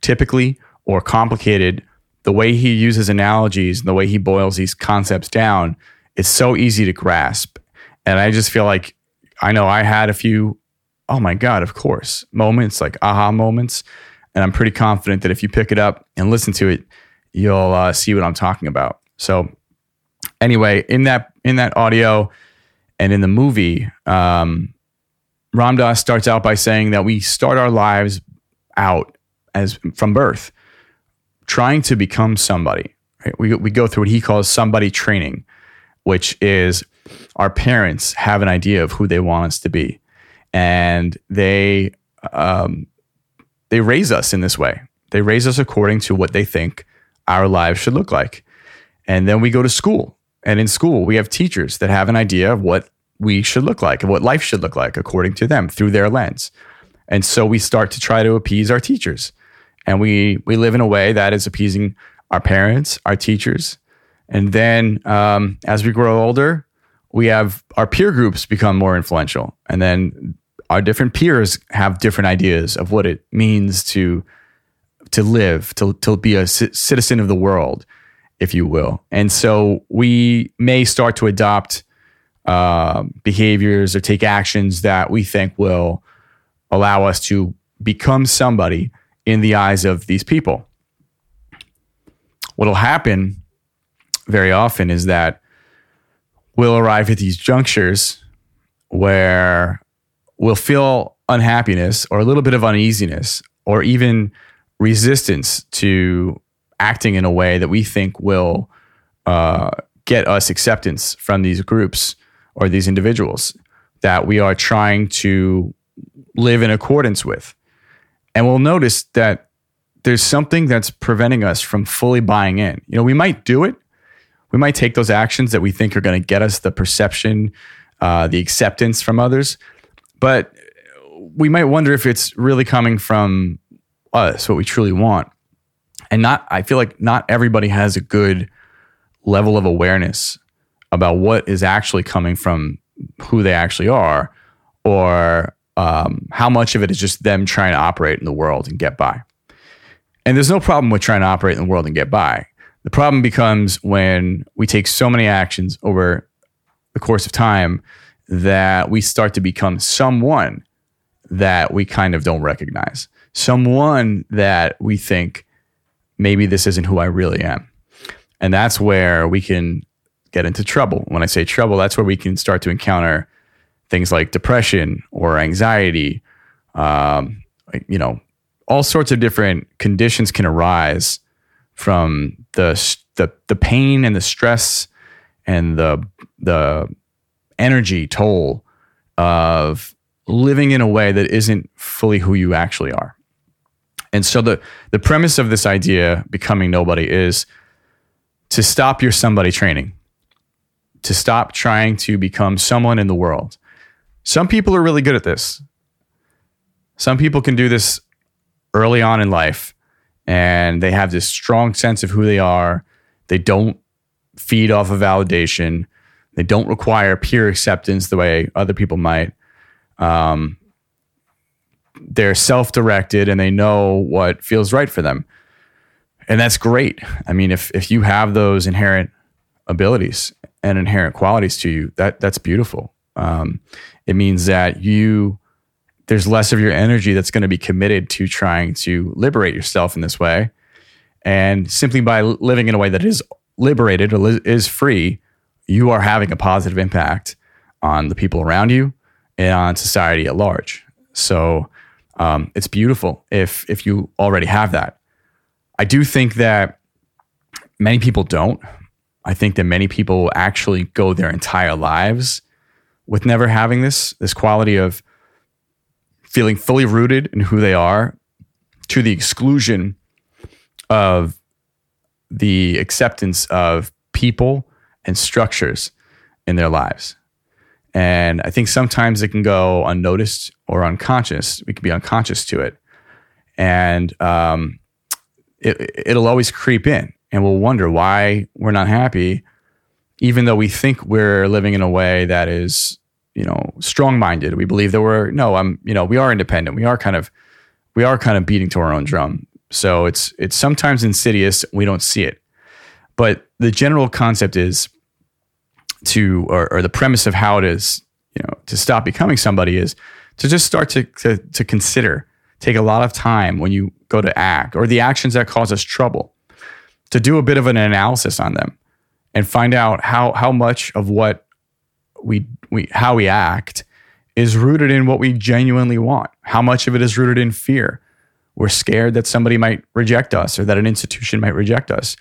typically, 0.00 0.58
or 0.84 1.00
complicated, 1.00 1.82
the 2.22 2.32
way 2.32 2.54
he 2.54 2.72
uses 2.72 3.08
analogies 3.08 3.80
and 3.80 3.88
the 3.88 3.94
way 3.94 4.06
he 4.06 4.18
boils 4.18 4.56
these 4.56 4.74
concepts 4.74 5.28
down, 5.28 5.76
it's 6.16 6.28
so 6.28 6.56
easy 6.56 6.84
to 6.84 6.92
grasp. 6.92 7.58
And 8.06 8.18
I 8.18 8.30
just 8.30 8.50
feel 8.50 8.64
like 8.64 8.94
I 9.40 9.52
know 9.52 9.66
I 9.66 9.82
had 9.82 10.08
a 10.08 10.14
few, 10.14 10.58
oh 11.08 11.18
my 11.18 11.34
God, 11.34 11.62
of 11.62 11.74
course, 11.74 12.24
moments 12.32 12.80
like 12.80 12.96
aha 13.02 13.32
moments. 13.32 13.82
And 14.34 14.42
I'm 14.42 14.52
pretty 14.52 14.70
confident 14.70 15.22
that 15.22 15.30
if 15.30 15.42
you 15.42 15.48
pick 15.48 15.72
it 15.72 15.78
up 15.78 16.08
and 16.16 16.30
listen 16.30 16.52
to 16.54 16.68
it, 16.68 16.84
you'll 17.32 17.74
uh, 17.74 17.92
see 17.92 18.14
what 18.14 18.24
I'm 18.24 18.34
talking 18.34 18.68
about. 18.68 19.00
So, 19.18 19.48
anyway, 20.40 20.84
in 20.88 21.02
that 21.04 21.32
in 21.44 21.56
that 21.56 21.76
audio 21.76 22.30
and 22.98 23.12
in 23.12 23.20
the 23.20 23.28
movie, 23.28 23.90
um, 24.06 24.72
Ram 25.54 25.76
Dass 25.76 26.00
starts 26.00 26.26
out 26.26 26.42
by 26.42 26.54
saying 26.54 26.90
that 26.90 27.04
we 27.04 27.20
start 27.20 27.58
our 27.58 27.70
lives 27.70 28.20
out 28.76 29.16
as 29.54 29.78
from 29.94 30.14
birth, 30.14 30.50
trying 31.46 31.82
to 31.82 31.96
become 31.96 32.36
somebody. 32.36 32.94
Right? 33.24 33.38
We, 33.38 33.54
we 33.54 33.70
go 33.70 33.86
through 33.86 34.02
what 34.02 34.08
he 34.08 34.20
calls 34.20 34.48
somebody 34.48 34.90
training, 34.90 35.44
which 36.04 36.38
is 36.40 36.82
our 37.36 37.50
parents 37.50 38.14
have 38.14 38.42
an 38.42 38.48
idea 38.48 38.82
of 38.82 38.92
who 38.92 39.06
they 39.06 39.20
want 39.20 39.46
us 39.46 39.58
to 39.60 39.68
be. 39.68 40.00
And 40.52 41.16
they, 41.28 41.92
um, 42.32 42.86
they 43.68 43.80
raise 43.80 44.12
us 44.12 44.32
in 44.32 44.40
this 44.40 44.58
way. 44.58 44.82
They 45.10 45.22
raise 45.22 45.46
us 45.46 45.58
according 45.58 46.00
to 46.00 46.14
what 46.14 46.32
they 46.32 46.44
think 46.44 46.86
our 47.28 47.48
lives 47.48 47.78
should 47.78 47.94
look 47.94 48.10
like. 48.10 48.44
And 49.06 49.28
then 49.28 49.40
we 49.40 49.50
go 49.50 49.62
to 49.62 49.68
school. 49.68 50.16
And 50.44 50.58
in 50.58 50.68
school, 50.68 51.04
we 51.04 51.16
have 51.16 51.28
teachers 51.28 51.78
that 51.78 51.90
have 51.90 52.08
an 52.08 52.16
idea 52.16 52.52
of 52.52 52.62
what 52.62 52.88
we 53.22 53.42
should 53.42 53.62
look 53.62 53.82
like 53.82 54.02
and 54.02 54.10
what 54.10 54.22
life 54.22 54.42
should 54.42 54.62
look 54.62 54.76
like 54.76 54.96
according 54.96 55.34
to 55.34 55.46
them 55.46 55.68
through 55.68 55.92
their 55.92 56.10
lens. 56.10 56.50
And 57.08 57.24
so 57.24 57.46
we 57.46 57.58
start 57.58 57.90
to 57.92 58.00
try 58.00 58.22
to 58.22 58.34
appease 58.34 58.70
our 58.70 58.80
teachers. 58.80 59.32
And 59.86 60.00
we, 60.00 60.42
we 60.44 60.56
live 60.56 60.74
in 60.74 60.80
a 60.80 60.86
way 60.86 61.12
that 61.12 61.32
is 61.32 61.46
appeasing 61.46 61.94
our 62.30 62.40
parents, 62.40 62.98
our 63.06 63.16
teachers. 63.16 63.78
And 64.28 64.52
then 64.52 65.00
um, 65.04 65.58
as 65.66 65.84
we 65.84 65.92
grow 65.92 66.22
older, 66.22 66.66
we 67.12 67.26
have 67.26 67.62
our 67.76 67.86
peer 67.86 68.10
groups 68.12 68.46
become 68.46 68.76
more 68.76 68.96
influential. 68.96 69.56
And 69.68 69.80
then 69.80 70.34
our 70.70 70.82
different 70.82 71.14
peers 71.14 71.58
have 71.70 72.00
different 72.00 72.26
ideas 72.26 72.76
of 72.76 72.90
what 72.90 73.06
it 73.06 73.24
means 73.30 73.84
to 73.84 74.24
to 75.10 75.22
live, 75.22 75.74
to, 75.74 75.92
to 75.94 76.16
be 76.16 76.34
a 76.36 76.46
c- 76.46 76.72
citizen 76.72 77.20
of 77.20 77.28
the 77.28 77.34
world, 77.34 77.84
if 78.40 78.54
you 78.54 78.66
will. 78.66 79.04
And 79.10 79.30
so 79.30 79.84
we 79.90 80.54
may 80.58 80.84
start 80.84 81.16
to 81.16 81.26
adopt 81.26 81.84
uh, 82.44 83.04
behaviors 83.22 83.94
or 83.94 84.00
take 84.00 84.22
actions 84.22 84.82
that 84.82 85.10
we 85.10 85.22
think 85.22 85.52
will 85.56 86.02
allow 86.70 87.04
us 87.04 87.20
to 87.20 87.54
become 87.82 88.26
somebody 88.26 88.90
in 89.26 89.40
the 89.40 89.54
eyes 89.54 89.84
of 89.84 90.06
these 90.06 90.24
people. 90.24 90.66
What'll 92.56 92.74
happen 92.74 93.36
very 94.28 94.52
often 94.52 94.90
is 94.90 95.06
that 95.06 95.40
we'll 96.56 96.76
arrive 96.76 97.10
at 97.10 97.18
these 97.18 97.36
junctures 97.36 98.22
where 98.88 99.80
we'll 100.38 100.54
feel 100.54 101.16
unhappiness 101.28 102.06
or 102.10 102.18
a 102.20 102.24
little 102.24 102.42
bit 102.42 102.54
of 102.54 102.64
uneasiness 102.64 103.42
or 103.64 103.82
even 103.82 104.32
resistance 104.78 105.64
to 105.64 106.40
acting 106.80 107.14
in 107.14 107.24
a 107.24 107.30
way 107.30 107.58
that 107.58 107.68
we 107.68 107.84
think 107.84 108.18
will 108.20 108.68
uh, 109.26 109.70
get 110.04 110.26
us 110.26 110.50
acceptance 110.50 111.14
from 111.14 111.42
these 111.42 111.62
groups 111.62 112.16
or 112.54 112.68
these 112.68 112.88
individuals 112.88 113.56
that 114.02 114.26
we 114.26 114.38
are 114.38 114.54
trying 114.54 115.08
to 115.08 115.74
live 116.36 116.62
in 116.62 116.70
accordance 116.70 117.24
with. 117.24 117.54
And 118.34 118.46
we'll 118.46 118.58
notice 118.58 119.04
that 119.14 119.50
there's 120.04 120.22
something 120.22 120.66
that's 120.66 120.90
preventing 120.90 121.44
us 121.44 121.60
from 121.60 121.84
fully 121.84 122.20
buying 122.20 122.58
in. 122.58 122.82
You 122.86 122.96
know, 122.96 123.02
we 123.02 123.14
might 123.14 123.44
do 123.44 123.64
it. 123.64 123.76
We 124.50 124.58
might 124.58 124.74
take 124.74 124.94
those 124.94 125.10
actions 125.10 125.52
that 125.52 125.60
we 125.60 125.70
think 125.70 125.96
are 125.96 126.00
going 126.00 126.20
to 126.20 126.26
get 126.26 126.42
us 126.42 126.58
the 126.58 126.72
perception, 126.72 127.52
uh, 128.00 128.28
the 128.28 128.38
acceptance 128.38 129.00
from 129.00 129.18
others. 129.18 129.56
But 130.20 130.54
we 131.36 131.48
might 131.48 131.64
wonder 131.64 131.92
if 131.92 132.04
it's 132.04 132.36
really 132.36 132.64
coming 132.64 132.98
from 132.98 133.58
us, 134.12 134.48
what 134.48 134.56
we 134.56 134.64
truly 134.64 134.92
want. 134.92 135.28
And 136.10 136.20
not, 136.20 136.46
I 136.50 136.62
feel 136.62 136.76
like 136.76 137.00
not 137.00 137.24
everybody 137.28 137.68
has 137.68 137.96
a 137.96 138.00
good 138.00 138.50
level 139.24 139.56
of 139.56 139.64
awareness 139.64 140.38
about 140.92 141.16
what 141.16 141.48
is 141.48 141.62
actually 141.62 142.02
coming 142.02 142.36
from 142.36 142.78
who 143.22 143.42
they 143.42 143.52
actually 143.52 143.88
are 143.88 144.32
or 144.84 145.54
um, 145.76 146.28
how 146.30 146.50
much 146.50 146.74
of 146.74 146.82
it 146.82 146.90
is 146.90 147.00
just 147.00 147.22
them 147.22 147.46
trying 147.46 147.72
to 147.72 147.78
operate 147.78 148.18
in 148.18 148.24
the 148.24 148.32
world 148.32 148.68
and 148.68 148.78
get 148.78 148.96
by. 148.96 149.20
And 150.24 150.36
there's 150.36 150.50
no 150.50 150.60
problem 150.60 150.90
with 150.90 151.02
trying 151.02 151.22
to 151.22 151.26
operate 151.26 151.56
in 151.56 151.64
the 151.64 151.68
world 151.68 151.86
and 151.86 151.94
get 151.94 152.10
by. 152.10 152.46
The 152.84 152.90
problem 152.90 153.22
becomes 153.22 153.82
when 153.82 154.44
we 154.54 154.66
take 154.66 154.86
so 154.86 155.08
many 155.08 155.26
actions 155.26 155.78
over 155.82 156.28
the 156.94 157.00
course 157.00 157.26
of 157.26 157.32
time 157.32 157.82
that 158.28 158.90
we 158.90 159.00
start 159.00 159.34
to 159.34 159.40
become 159.40 159.78
someone 159.78 160.64
that 161.30 161.72
we 161.72 161.84
kind 161.84 162.14
of 162.14 162.24
don't 162.24 162.42
recognize, 162.42 163.08
someone 163.32 164.24
that 164.30 164.76
we 164.80 164.96
think 164.96 165.46
maybe 166.18 166.46
this 166.46 166.66
isn't 166.66 166.84
who 166.84 166.98
I 166.98 167.06
really 167.06 167.40
am. 167.40 167.68
And 168.40 168.52
that's 168.52 168.80
where 168.80 169.26
we 169.26 169.40
can 169.40 169.82
get 170.32 170.46
into 170.46 170.64
trouble. 170.64 171.04
When 171.08 171.22
I 171.22 171.26
say 171.26 171.44
trouble, 171.44 171.76
that's 171.76 171.96
where 171.96 172.04
we 172.04 172.16
can 172.16 172.36
start 172.36 172.62
to 172.62 172.70
encounter 172.70 173.28
things 173.88 174.10
like 174.10 174.32
depression 174.32 175.02
or 175.10 175.38
anxiety. 175.38 176.22
Um, 176.74 177.44
you 177.88 177.98
know, 177.98 178.20
all 178.66 178.82
sorts 178.82 179.12
of 179.12 179.20
different 179.20 179.66
conditions 179.78 180.32
can 180.32 180.46
arise 180.46 181.20
from 181.74 182.36
the 182.52 182.96
the 183.16 183.30
the 183.48 183.56
pain 183.56 184.04
and 184.04 184.16
the 184.16 184.20
stress 184.20 184.88
and 185.46 185.78
the 185.78 186.02
the 186.38 186.88
energy 187.58 188.06
toll 188.06 188.64
of 189.18 189.94
living 190.26 190.70
in 190.70 190.80
a 190.80 190.88
way 190.88 191.12
that 191.12 191.30
isn't 191.30 191.68
fully 191.74 192.18
who 192.18 192.34
you 192.34 192.54
actually 192.54 192.92
are. 192.92 193.16
And 194.12 194.24
so 194.24 194.40
the 194.40 194.60
the 194.90 194.98
premise 194.98 195.38
of 195.38 195.50
this 195.50 195.66
idea 195.66 196.24
becoming 196.30 196.70
nobody 196.70 197.08
is 197.10 197.46
to 198.50 198.62
stop 198.62 199.02
your 199.02 199.12
somebody 199.12 199.50
training. 199.50 199.92
To 201.02 201.14
stop 201.14 201.52
trying 201.52 201.96
to 201.98 202.16
become 202.16 202.56
someone 202.58 202.98
in 202.98 203.08
the 203.08 203.14
world 203.14 203.58
some 204.24 204.48
people 204.48 204.74
are 204.74 204.82
really 204.82 205.02
good 205.02 205.14
at 205.14 205.24
this. 205.24 205.62
Some 206.96 207.18
people 207.18 207.42
can 207.42 207.56
do 207.56 207.68
this 207.68 208.00
early 208.74 209.02
on 209.02 209.20
in 209.20 209.30
life 209.30 209.74
and 210.26 210.82
they 210.82 210.92
have 210.92 211.10
this 211.10 211.28
strong 211.28 211.74
sense 211.74 212.02
of 212.02 212.10
who 212.10 212.24
they 212.24 212.38
are. 212.38 212.84
They 213.26 213.38
don't 213.38 213.78
feed 214.36 214.70
off 214.70 214.90
of 214.90 215.00
validation. 215.00 215.86
They 216.34 216.44
don't 216.44 216.68
require 216.68 217.16
peer 217.16 217.48
acceptance 217.48 218.08
the 218.08 218.16
way 218.16 218.48
other 218.54 218.72
people 218.72 218.96
might. 218.96 219.32
Um, 219.98 220.56
they're 222.00 222.34
self 222.34 222.72
directed 222.72 223.28
and 223.28 223.40
they 223.40 223.50
know 223.50 223.94
what 223.96 224.42
feels 224.42 224.72
right 224.72 224.88
for 224.88 225.02
them. 225.02 225.24
And 226.28 226.40
that's 226.40 226.56
great. 226.56 227.00
I 227.26 227.32
mean, 227.32 227.50
if, 227.50 227.70
if 227.74 227.90
you 227.90 228.02
have 228.02 228.32
those 228.32 228.66
inherent 228.66 229.10
abilities 229.66 230.32
and 230.62 230.78
inherent 230.78 231.14
qualities 231.14 231.56
to 231.58 231.70
you, 231.70 231.92
that 231.96 232.20
that's 232.20 232.38
beautiful. 232.38 232.94
Um, 233.16 233.60
it 234.06 234.16
means 234.16 234.46
that 234.46 234.82
you 234.82 235.38
there's 236.06 236.26
less 236.26 236.52
of 236.52 236.60
your 236.60 236.72
energy 236.72 237.14
that's 237.14 237.30
going 237.30 237.42
to 237.42 237.48
be 237.48 237.58
committed 237.58 238.10
to 238.10 238.26
trying 238.26 238.74
to 238.74 239.12
liberate 239.16 239.54
yourself 239.54 239.94
in 239.96 240.02
this 240.02 240.18
way. 240.18 240.50
And 241.24 241.70
simply 241.70 242.00
by 242.00 242.22
living 242.22 242.68
in 242.68 242.74
a 242.74 242.78
way 242.78 242.88
that 242.88 243.04
is 243.04 243.22
liberated 243.56 244.12
or 244.12 244.40
is 244.46 244.66
free, 244.66 245.20
you 245.68 245.90
are 245.90 246.00
having 246.00 246.32
a 246.32 246.36
positive 246.36 246.78
impact 246.78 247.36
on 247.82 248.08
the 248.08 248.14
people 248.14 248.40
around 248.40 248.70
you 248.70 248.92
and 249.38 249.54
on 249.54 249.76
society 249.76 250.26
at 250.26 250.36
large. 250.36 250.84
So 251.12 251.68
um, 252.16 252.50
it's 252.54 252.66
beautiful 252.66 253.24
if 253.30 253.68
if 253.70 253.86
you 253.86 254.10
already 254.18 254.46
have 254.46 254.72
that. 254.72 254.98
I 255.78 255.84
do 255.84 256.04
think 256.04 256.34
that 256.34 256.78
many 257.78 257.98
people 257.98 258.24
don't. 258.24 258.60
I 259.24 259.34
think 259.34 259.54
that 259.56 259.64
many 259.64 259.88
people 259.88 260.22
will 260.22 260.32
actually 260.34 260.84
go 260.84 261.14
their 261.14 261.30
entire 261.30 261.76
lives 261.76 262.42
with 263.06 263.24
never 263.24 263.48
having 263.48 263.82
this, 263.82 264.14
this 264.14 264.34
quality 264.34 264.76
of 264.76 265.02
feeling 266.22 266.56
fully 266.56 266.84
rooted 266.84 267.28
in 267.32 267.40
who 267.40 267.60
they 267.60 267.74
are 267.74 268.16
to 268.88 269.02
the 269.02 269.12
exclusion 269.12 269.96
of 270.90 271.38
the 272.30 272.78
acceptance 272.78 273.46
of 273.46 273.92
people 274.12 274.66
and 275.04 275.16
structures 275.16 275.90
in 276.46 276.56
their 276.56 276.68
lives. 276.68 277.16
And 277.94 278.40
I 278.42 278.50
think 278.50 278.68
sometimes 278.68 279.20
it 279.20 279.28
can 279.28 279.42
go 279.42 279.84
unnoticed 279.84 280.50
or 280.66 280.84
unconscious. 280.84 281.62
We 281.66 281.74
can 281.74 281.82
be 281.82 281.90
unconscious 281.90 282.44
to 282.46 282.60
it. 282.60 282.78
And 283.58 284.14
um, 284.20 284.78
it, 285.58 285.90
it'll 286.06 286.26
always 286.26 286.50
creep 286.50 286.86
in. 286.86 287.12
And 287.32 287.42
we'll 287.42 287.58
wonder 287.58 287.90
why 287.90 288.46
we're 288.54 288.70
not 288.70 288.86
happy 288.86 289.42
even 290.22 290.44
though 290.44 290.54
we 290.54 290.68
think 290.68 291.04
we're 291.04 291.48
living 291.48 291.74
in 291.74 291.82
a 291.82 291.90
way 291.90 292.24
that 292.26 292.48
is, 292.48 292.96
you 293.34 293.42
know, 293.42 293.72
strong 293.80 294.20
minded. 294.20 294.54
We 294.54 294.64
believe 294.64 294.92
that 294.92 295.02
we're 295.02 295.32
no, 295.32 295.56
I'm, 295.56 295.80
you 295.82 295.92
know, 295.92 296.04
we 296.04 296.16
are 296.16 296.30
independent. 296.30 296.76
We 296.76 296.84
are 296.84 296.96
kind 296.96 297.16
of, 297.16 297.28
we 297.96 298.04
are 298.04 298.16
kind 298.16 298.38
of 298.38 298.46
beating 298.46 298.68
to 298.70 298.78
our 298.78 298.92
own 298.92 299.02
drum. 299.02 299.48
So 299.70 300.06
it's 300.06 300.32
it's 300.38 300.54
sometimes 300.54 301.02
insidious. 301.02 301.64
We 301.72 301.84
don't 301.84 302.02
see 302.02 302.22
it, 302.22 302.40
but 303.16 303.48
the 303.58 303.72
general 303.72 304.08
concept 304.08 304.54
is 304.54 304.88
to, 306.04 306.46
or, 306.48 306.72
or 306.72 306.82
the 306.82 306.88
premise 306.88 307.26
of 307.26 307.34
how 307.34 307.58
it 307.58 307.64
is, 307.64 308.00
you 308.36 308.42
know, 308.44 308.60
to 308.66 308.76
stop 308.76 309.04
becoming 309.04 309.36
somebody 309.36 309.76
is 309.76 309.96
to 310.36 310.48
just 310.48 310.66
start 310.66 310.88
to, 310.90 311.02
to 311.04 311.38
to 311.38 311.64
consider, 311.64 312.28
take 312.60 312.76
a 312.76 312.82
lot 312.82 313.02
of 313.02 313.12
time 313.12 313.58
when 313.58 313.72
you 313.72 313.90
go 314.08 314.20
to 314.20 314.38
act 314.38 314.76
or 314.76 314.86
the 314.86 315.00
actions 315.00 315.34
that 315.34 315.48
cause 315.48 315.72
us 315.72 315.82
trouble, 315.82 316.32
to 317.12 317.20
do 317.20 317.38
a 317.38 317.42
bit 317.42 317.56
of 317.56 317.66
an 317.66 317.76
analysis 317.76 318.38
on 318.40 318.54
them 318.54 318.76
and 319.32 319.46
find 319.46 319.72
out 319.72 320.04
how 320.04 320.32
how 320.32 320.52
much 320.52 320.92
of 320.94 321.08
what 321.08 321.46
we 322.22 322.46
we 322.70 322.88
how 322.90 323.14
we 323.14 323.28
act 323.28 323.84
is 324.34 324.56
rooted 324.56 324.90
in 324.90 325.06
what 325.06 325.18
we 325.18 325.32
genuinely 325.32 325.98
want. 325.98 326.30
How 326.42 326.60
much 326.60 326.88
of 326.88 326.94
it 326.94 327.02
is 327.02 327.16
rooted 327.16 327.38
in 327.38 327.52
fear? 327.52 328.02
we're 328.54 328.68
scared 328.68 329.14
that 329.14 329.26
somebody 329.26 329.56
might 329.56 329.84
reject 329.94 330.34
us 330.34 330.58
or 330.58 330.64
that 330.64 330.78
an 330.78 330.86
institution 330.86 331.40
might 331.40 331.54
reject 331.54 331.90
us. 331.90 332.16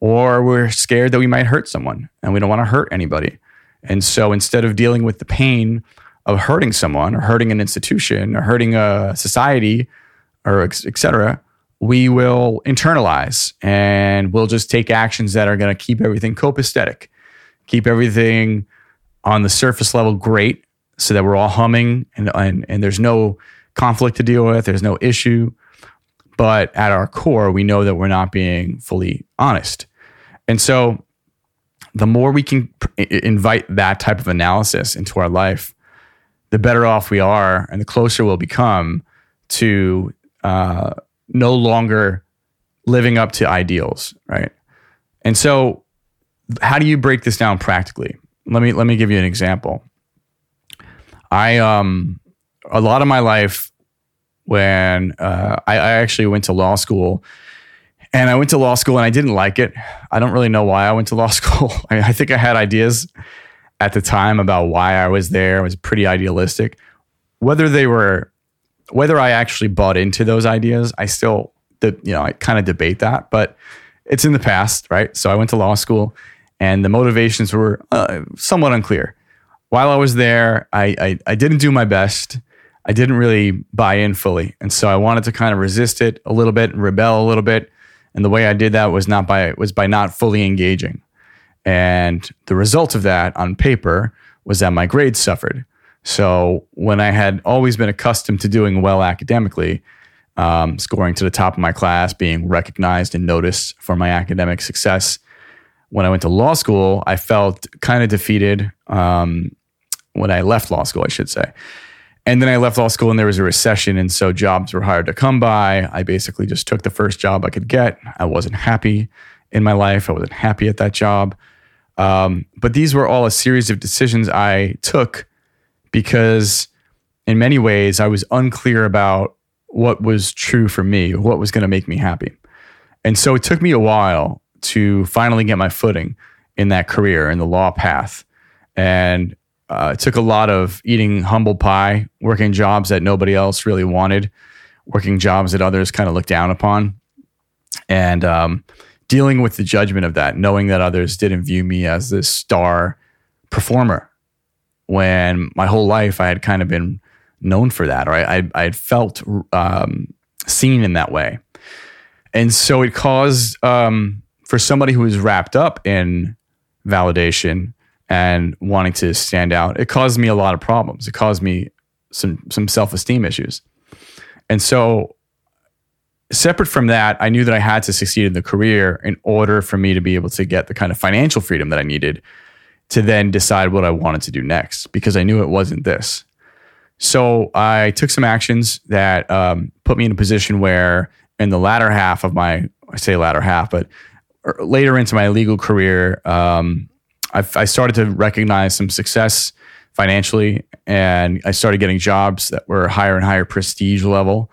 Or 0.00 0.42
we're 0.42 0.70
scared 0.70 1.12
that 1.12 1.18
we 1.18 1.26
might 1.26 1.46
hurt 1.46 1.68
someone 1.68 2.08
and 2.22 2.32
we 2.32 2.40
don't 2.40 2.48
want 2.48 2.60
to 2.60 2.70
hurt 2.70 2.88
anybody. 2.90 3.38
And 3.82 4.02
so 4.02 4.32
instead 4.32 4.64
of 4.64 4.76
dealing 4.76 5.04
with 5.04 5.18
the 5.18 5.24
pain 5.24 5.82
of 6.26 6.38
hurting 6.38 6.72
someone 6.72 7.14
or 7.14 7.20
hurting 7.20 7.52
an 7.52 7.60
institution 7.60 8.36
or 8.36 8.42
hurting 8.42 8.74
a 8.74 9.14
society 9.16 9.88
or 10.44 10.62
et 10.62 10.98
cetera, 10.98 11.40
we 11.80 12.08
will 12.08 12.60
internalize 12.66 13.54
and 13.62 14.32
we'll 14.32 14.46
just 14.46 14.70
take 14.70 14.90
actions 14.90 15.32
that 15.32 15.48
are 15.48 15.56
going 15.56 15.74
to 15.74 15.84
keep 15.84 16.00
everything 16.00 16.34
copacetic, 16.34 17.08
keep 17.66 17.86
everything 17.86 18.66
on 19.24 19.42
the 19.42 19.48
surface 19.48 19.94
level 19.94 20.14
great 20.14 20.64
so 20.98 21.14
that 21.14 21.24
we're 21.24 21.36
all 21.36 21.48
humming 21.48 22.04
and, 22.16 22.30
and, 22.34 22.66
and 22.68 22.82
there's 22.82 23.00
no 23.00 23.38
conflict 23.74 24.16
to 24.18 24.22
deal 24.22 24.44
with, 24.44 24.66
there's 24.66 24.82
no 24.82 24.98
issue. 25.00 25.50
But 26.36 26.74
at 26.76 26.92
our 26.92 27.06
core, 27.06 27.50
we 27.50 27.64
know 27.64 27.84
that 27.84 27.94
we're 27.94 28.08
not 28.08 28.30
being 28.30 28.78
fully 28.80 29.24
honest. 29.38 29.86
And 30.48 30.60
so 30.60 31.02
the 31.94 32.06
more 32.06 32.30
we 32.30 32.42
can 32.42 32.72
invite 32.96 33.64
that 33.74 34.00
type 34.00 34.20
of 34.20 34.28
analysis 34.28 34.96
into 34.96 35.18
our 35.18 35.28
life, 35.28 35.74
the 36.50 36.58
better 36.58 36.84
off 36.84 37.10
we 37.10 37.20
are 37.20 37.68
and 37.70 37.80
the 37.80 37.86
closer 37.86 38.24
we'll 38.24 38.36
become 38.36 39.02
to 39.48 40.12
uh, 40.44 40.92
no 41.32 41.54
longer 41.54 42.24
living 42.86 43.18
up 43.18 43.32
to 43.32 43.48
ideals, 43.48 44.14
right? 44.26 44.52
And 45.22 45.36
so, 45.36 45.84
how 46.60 46.78
do 46.78 46.86
you 46.86 46.96
break 46.96 47.22
this 47.22 47.36
down 47.36 47.58
practically? 47.58 48.16
Let 48.46 48.62
me 48.62 48.72
let 48.72 48.86
me 48.86 48.96
give 48.96 49.10
you 49.10 49.18
an 49.18 49.24
example. 49.24 49.84
I 51.30 51.58
um 51.58 52.20
a 52.70 52.80
lot 52.80 53.02
of 53.02 53.08
my 53.08 53.20
life 53.20 53.70
when 54.44 55.12
uh, 55.18 55.56
I, 55.66 55.74
I 55.74 55.90
actually 55.92 56.26
went 56.26 56.44
to 56.44 56.52
law 56.52 56.74
school 56.74 57.22
and 58.12 58.28
I 58.28 58.34
went 58.34 58.50
to 58.50 58.58
law 58.58 58.74
school 58.74 58.98
and 58.98 59.04
I 59.04 59.10
didn't 59.10 59.34
like 59.34 59.58
it. 59.58 59.72
I 60.10 60.18
don't 60.18 60.32
really 60.32 60.48
know 60.48 60.64
why 60.64 60.88
I 60.88 60.92
went 60.92 61.08
to 61.08 61.14
law 61.14 61.26
school. 61.28 61.72
I, 61.90 62.00
I 62.00 62.12
think 62.12 62.30
I 62.30 62.36
had 62.36 62.56
ideas 62.56 63.06
at 63.80 63.92
the 63.92 64.02
time 64.02 64.40
about 64.40 64.64
why 64.66 64.94
I 64.94 65.08
was 65.08 65.30
there. 65.30 65.58
It 65.58 65.62
was 65.62 65.76
pretty 65.76 66.06
idealistic. 66.06 66.78
Whether 67.38 67.68
they 67.68 67.86
were, 67.86 68.29
whether 68.90 69.18
I 69.18 69.30
actually 69.30 69.68
bought 69.68 69.96
into 69.96 70.24
those 70.24 70.46
ideas, 70.46 70.92
I 70.98 71.06
still, 71.06 71.52
you 71.82 71.98
know, 72.04 72.22
I 72.22 72.32
kind 72.32 72.58
of 72.58 72.64
debate 72.64 72.98
that, 73.00 73.30
but 73.30 73.56
it's 74.04 74.24
in 74.24 74.32
the 74.32 74.38
past, 74.38 74.86
right? 74.90 75.16
So 75.16 75.30
I 75.30 75.34
went 75.34 75.50
to 75.50 75.56
law 75.56 75.74
school 75.74 76.14
and 76.58 76.84
the 76.84 76.88
motivations 76.88 77.52
were 77.52 77.80
uh, 77.92 78.22
somewhat 78.36 78.72
unclear. 78.72 79.14
While 79.70 79.88
I 79.88 79.96
was 79.96 80.16
there, 80.16 80.68
I, 80.72 80.96
I, 81.00 81.18
I 81.26 81.34
didn't 81.34 81.58
do 81.58 81.70
my 81.70 81.84
best. 81.84 82.38
I 82.86 82.92
didn't 82.92 83.16
really 83.16 83.52
buy 83.72 83.94
in 83.94 84.14
fully. 84.14 84.56
And 84.60 84.72
so 84.72 84.88
I 84.88 84.96
wanted 84.96 85.24
to 85.24 85.32
kind 85.32 85.52
of 85.52 85.58
resist 85.58 86.00
it 86.00 86.20
a 86.26 86.32
little 86.32 86.52
bit 86.52 86.70
and 86.72 86.82
rebel 86.82 87.24
a 87.24 87.26
little 87.26 87.42
bit. 87.42 87.70
And 88.14 88.24
the 88.24 88.30
way 88.30 88.46
I 88.46 88.52
did 88.52 88.72
that 88.72 88.86
was 88.86 89.06
not 89.06 89.26
by 89.26 89.52
was 89.56 89.70
by 89.70 89.86
not 89.86 90.12
fully 90.12 90.44
engaging. 90.44 91.02
And 91.64 92.28
the 92.46 92.56
result 92.56 92.94
of 92.94 93.02
that 93.02 93.36
on 93.36 93.54
paper 93.54 94.12
was 94.44 94.58
that 94.58 94.72
my 94.72 94.86
grades 94.86 95.20
suffered. 95.20 95.64
So 96.02 96.66
when 96.72 97.00
I 97.00 97.10
had 97.10 97.40
always 97.44 97.76
been 97.76 97.88
accustomed 97.88 98.40
to 98.40 98.48
doing 98.48 98.82
well 98.82 99.02
academically, 99.02 99.82
um, 100.36 100.78
scoring 100.78 101.14
to 101.16 101.24
the 101.24 101.30
top 101.30 101.54
of 101.54 101.58
my 101.58 101.72
class, 101.72 102.14
being 102.14 102.48
recognized 102.48 103.14
and 103.14 103.26
noticed 103.26 103.76
for 103.78 103.96
my 103.96 104.08
academic 104.08 104.60
success, 104.60 105.18
when 105.90 106.06
I 106.06 106.10
went 106.10 106.22
to 106.22 106.28
law 106.28 106.54
school, 106.54 107.02
I 107.06 107.16
felt 107.16 107.66
kind 107.80 108.02
of 108.02 108.08
defeated 108.08 108.72
um, 108.86 109.54
when 110.14 110.30
I 110.30 110.40
left 110.40 110.70
law 110.70 110.84
school, 110.84 111.04
I 111.04 111.08
should 111.10 111.28
say. 111.28 111.52
And 112.26 112.40
then 112.40 112.48
I 112.48 112.56
left 112.58 112.78
law 112.78 112.88
school 112.88 113.10
and 113.10 113.18
there 113.18 113.26
was 113.26 113.38
a 113.38 113.42
recession. 113.42 113.96
And 113.96 114.10
so 114.12 114.32
jobs 114.32 114.72
were 114.72 114.82
hard 114.82 115.06
to 115.06 115.12
come 115.12 115.40
by. 115.40 115.88
I 115.90 116.02
basically 116.02 116.46
just 116.46 116.66
took 116.66 116.82
the 116.82 116.90
first 116.90 117.18
job 117.18 117.44
I 117.44 117.50
could 117.50 117.66
get. 117.66 117.98
I 118.18 118.24
wasn't 118.24 118.54
happy 118.54 119.08
in 119.52 119.62
my 119.62 119.72
life. 119.72 120.08
I 120.08 120.12
wasn't 120.12 120.32
happy 120.32 120.68
at 120.68 120.76
that 120.76 120.92
job. 120.92 121.34
Um, 121.96 122.46
but 122.56 122.72
these 122.72 122.94
were 122.94 123.08
all 123.08 123.26
a 123.26 123.30
series 123.30 123.68
of 123.68 123.80
decisions 123.80 124.28
I 124.28 124.76
took 124.82 125.26
because, 125.90 126.68
in 127.26 127.38
many 127.38 127.58
ways, 127.58 128.00
I 128.00 128.06
was 128.06 128.24
unclear 128.30 128.84
about 128.84 129.36
what 129.68 130.02
was 130.02 130.32
true 130.32 130.68
for 130.68 130.82
me, 130.82 131.14
what 131.14 131.38
was 131.38 131.50
going 131.50 131.62
to 131.62 131.68
make 131.68 131.86
me 131.86 131.96
happy. 131.96 132.32
And 133.04 133.18
so 133.18 133.34
it 133.34 133.42
took 133.42 133.62
me 133.62 133.70
a 133.70 133.78
while 133.78 134.42
to 134.62 135.06
finally 135.06 135.44
get 135.44 135.56
my 135.58 135.68
footing 135.68 136.16
in 136.56 136.68
that 136.68 136.88
career, 136.88 137.30
in 137.30 137.38
the 137.38 137.46
law 137.46 137.70
path. 137.70 138.24
And 138.76 139.36
uh, 139.68 139.92
it 139.94 140.00
took 140.00 140.16
a 140.16 140.20
lot 140.20 140.50
of 140.50 140.82
eating 140.84 141.22
humble 141.22 141.54
pie, 141.54 142.06
working 142.20 142.52
jobs 142.52 142.88
that 142.88 143.02
nobody 143.02 143.34
else 143.34 143.64
really 143.64 143.84
wanted, 143.84 144.30
working 144.86 145.18
jobs 145.18 145.52
that 145.52 145.62
others 145.62 145.90
kind 145.90 146.08
of 146.08 146.14
looked 146.14 146.28
down 146.28 146.50
upon. 146.50 146.96
And, 147.88 148.24
um, 148.24 148.64
dealing 149.06 149.42
with 149.42 149.56
the 149.56 149.64
judgment 149.64 150.06
of 150.06 150.14
that, 150.14 150.36
knowing 150.36 150.68
that 150.68 150.80
others 150.80 151.16
didn't 151.16 151.42
view 151.42 151.64
me 151.64 151.86
as 151.86 152.10
this 152.10 152.28
star 152.28 152.96
performer 153.50 154.09
when 154.90 155.52
my 155.54 155.66
whole 155.66 155.86
life 155.86 156.20
I 156.20 156.26
had 156.26 156.42
kind 156.42 156.62
of 156.62 156.66
been 156.66 157.00
known 157.40 157.70
for 157.70 157.86
that, 157.86 158.08
or 158.08 158.12
I, 158.12 158.42
I, 158.56 158.62
had 158.62 158.74
felt 158.74 159.22
um, 159.52 160.12
seen 160.48 160.82
in 160.82 160.94
that 160.94 161.12
way. 161.12 161.38
And 162.34 162.52
so 162.52 162.82
it 162.82 162.92
caused, 162.92 163.56
um, 163.64 164.20
for 164.48 164.58
somebody 164.58 164.92
who 164.92 165.02
was 165.02 165.16
wrapped 165.16 165.54
up 165.54 165.86
in 165.86 166.36
validation 166.88 167.72
and 168.08 168.56
wanting 168.58 168.92
to 168.94 169.14
stand 169.14 169.52
out, 169.52 169.78
it 169.78 169.86
caused 169.86 170.18
me 170.18 170.26
a 170.26 170.34
lot 170.34 170.54
of 170.54 170.60
problems. 170.60 171.06
It 171.06 171.14
caused 171.14 171.40
me 171.40 171.70
some, 172.10 172.42
some 172.50 172.66
self 172.66 172.92
esteem 172.92 173.24
issues. 173.24 173.62
And 174.48 174.60
so 174.60 175.14
separate 176.32 176.66
from 176.66 176.88
that, 176.88 177.16
I 177.20 177.28
knew 177.28 177.44
that 177.44 177.54
I 177.54 177.60
had 177.60 177.84
to 177.84 177.92
succeed 177.92 178.26
in 178.26 178.32
the 178.32 178.42
career 178.42 179.00
in 179.04 179.16
order 179.22 179.62
for 179.62 179.78
me 179.78 179.94
to 179.94 180.00
be 180.00 180.16
able 180.16 180.30
to 180.30 180.44
get 180.44 180.66
the 180.66 180.74
kind 180.74 180.90
of 180.90 180.98
financial 180.98 181.40
freedom 181.40 181.68
that 181.68 181.78
I 181.78 181.84
needed 181.84 182.20
to 182.90 183.02
then 183.02 183.30
decide 183.30 183.72
what 183.72 183.84
I 183.84 183.90
wanted 183.90 184.22
to 184.22 184.30
do 184.30 184.42
next 184.42 184.88
because 184.88 185.16
I 185.16 185.22
knew 185.22 185.42
it 185.42 185.48
wasn't 185.48 185.84
this. 185.84 186.24
So 186.98 187.50
I 187.54 187.92
took 187.92 188.10
some 188.10 188.24
actions 188.24 188.80
that 188.88 189.30
um, 189.30 189.72
put 189.84 189.96
me 189.96 190.04
in 190.04 190.12
a 190.12 190.16
position 190.16 190.60
where, 190.60 191.10
in 191.38 191.48
the 191.48 191.58
latter 191.58 191.90
half 191.90 192.24
of 192.24 192.34
my, 192.34 192.68
I 192.90 192.96
say 192.96 193.16
latter 193.16 193.40
half, 193.40 193.70
but 193.70 193.88
er, 194.46 194.56
later 194.60 194.98
into 194.98 195.14
my 195.14 195.28
legal 195.28 195.56
career, 195.56 196.20
um, 196.26 196.90
I, 197.32 197.38
I 197.54 197.64
started 197.64 197.94
to 197.94 198.06
recognize 198.06 198.76
some 198.76 198.90
success 198.90 199.52
financially, 199.94 200.62
and 200.86 201.40
I 201.44 201.52
started 201.52 201.78
getting 201.78 201.98
jobs 201.98 202.48
that 202.48 202.68
were 202.68 202.88
higher 202.88 203.16
and 203.16 203.24
higher 203.24 203.44
prestige 203.44 204.04
level. 204.04 204.50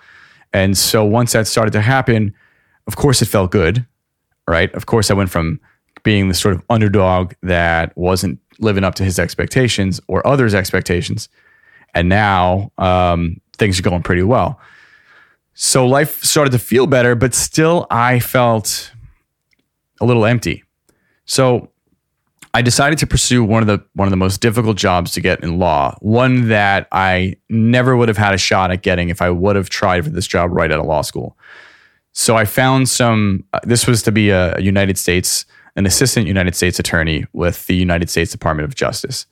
And 0.54 0.78
so 0.78 1.04
once 1.04 1.34
that 1.34 1.48
started 1.48 1.72
to 1.72 1.82
happen, 1.82 2.34
of 2.88 2.96
course 2.96 3.22
it 3.22 3.26
felt 3.26 3.52
good, 3.52 3.86
right? 4.48 4.74
Of 4.74 4.86
course 4.86 5.12
I 5.12 5.16
went 5.16 5.30
from 5.30 5.60
being 6.08 6.30
the 6.30 6.34
sort 6.34 6.56
of 6.56 6.64
underdog 6.70 7.34
that 7.44 7.92
wasn't 7.98 8.40
living 8.60 8.86
up 8.86 8.96
to 8.96 9.04
his 9.04 9.20
expectations 9.20 10.00
or 10.08 10.26
others' 10.26 10.56
expectations. 10.56 11.28
And 11.94 12.08
now 12.08 12.72
um, 12.78 13.42
things 13.58 13.78
are 13.78 13.82
going 13.82 14.04
pretty 14.04 14.24
well. 14.24 14.58
So 15.54 15.86
life 15.86 16.24
started 16.24 16.52
to 16.52 16.60
feel 16.60 16.88
better, 16.88 17.14
but 17.14 17.34
still 17.34 17.88
I 17.92 18.22
felt 18.22 18.94
a 20.00 20.06
little 20.06 20.26
empty. 20.26 20.64
So 21.26 21.72
I 22.54 22.62
decided 22.62 23.00
to 23.00 23.08
pursue 23.08 23.44
one 23.44 23.62
of 23.62 23.68
the 23.68 23.84
one 23.94 24.08
of 24.08 24.12
the 24.12 24.16
most 24.16 24.40
difficult 24.40 24.78
jobs 24.78 25.12
to 25.12 25.20
get 25.20 25.44
in 25.44 25.60
law, 25.60 25.94
one 26.00 26.48
that 26.48 26.88
I 26.94 27.36
never 27.50 27.98
would 27.98 28.08
have 28.08 28.18
had 28.18 28.34
a 28.34 28.38
shot 28.38 28.72
at 28.72 28.82
getting 28.82 29.10
if 29.10 29.22
I 29.22 29.30
would 29.30 29.58
have 29.58 29.68
tried 29.68 30.06
for 30.06 30.10
this 30.12 30.26
job 30.26 30.52
right 30.54 30.72
out 30.72 30.80
of 30.80 30.86
law 30.86 31.02
school. 31.02 31.38
So 32.14 32.38
I 32.38 32.46
found 32.46 32.88
some. 32.88 33.44
Uh, 33.52 33.60
this 33.64 33.86
was 33.86 34.04
to 34.04 34.14
be 34.14 34.30
a, 34.30 34.56
a 34.56 34.62
United 34.62 34.98
States, 34.98 35.46
an 35.78 35.86
assistant 35.86 36.28
United 36.28 36.56
States 36.56 36.80
attorney 36.80 37.26
with 37.32 37.66
the 37.68 37.76
United 37.76 38.10
States 38.10 38.32
Department 38.32 38.66
of 38.66 38.76
Justice, 38.76 39.26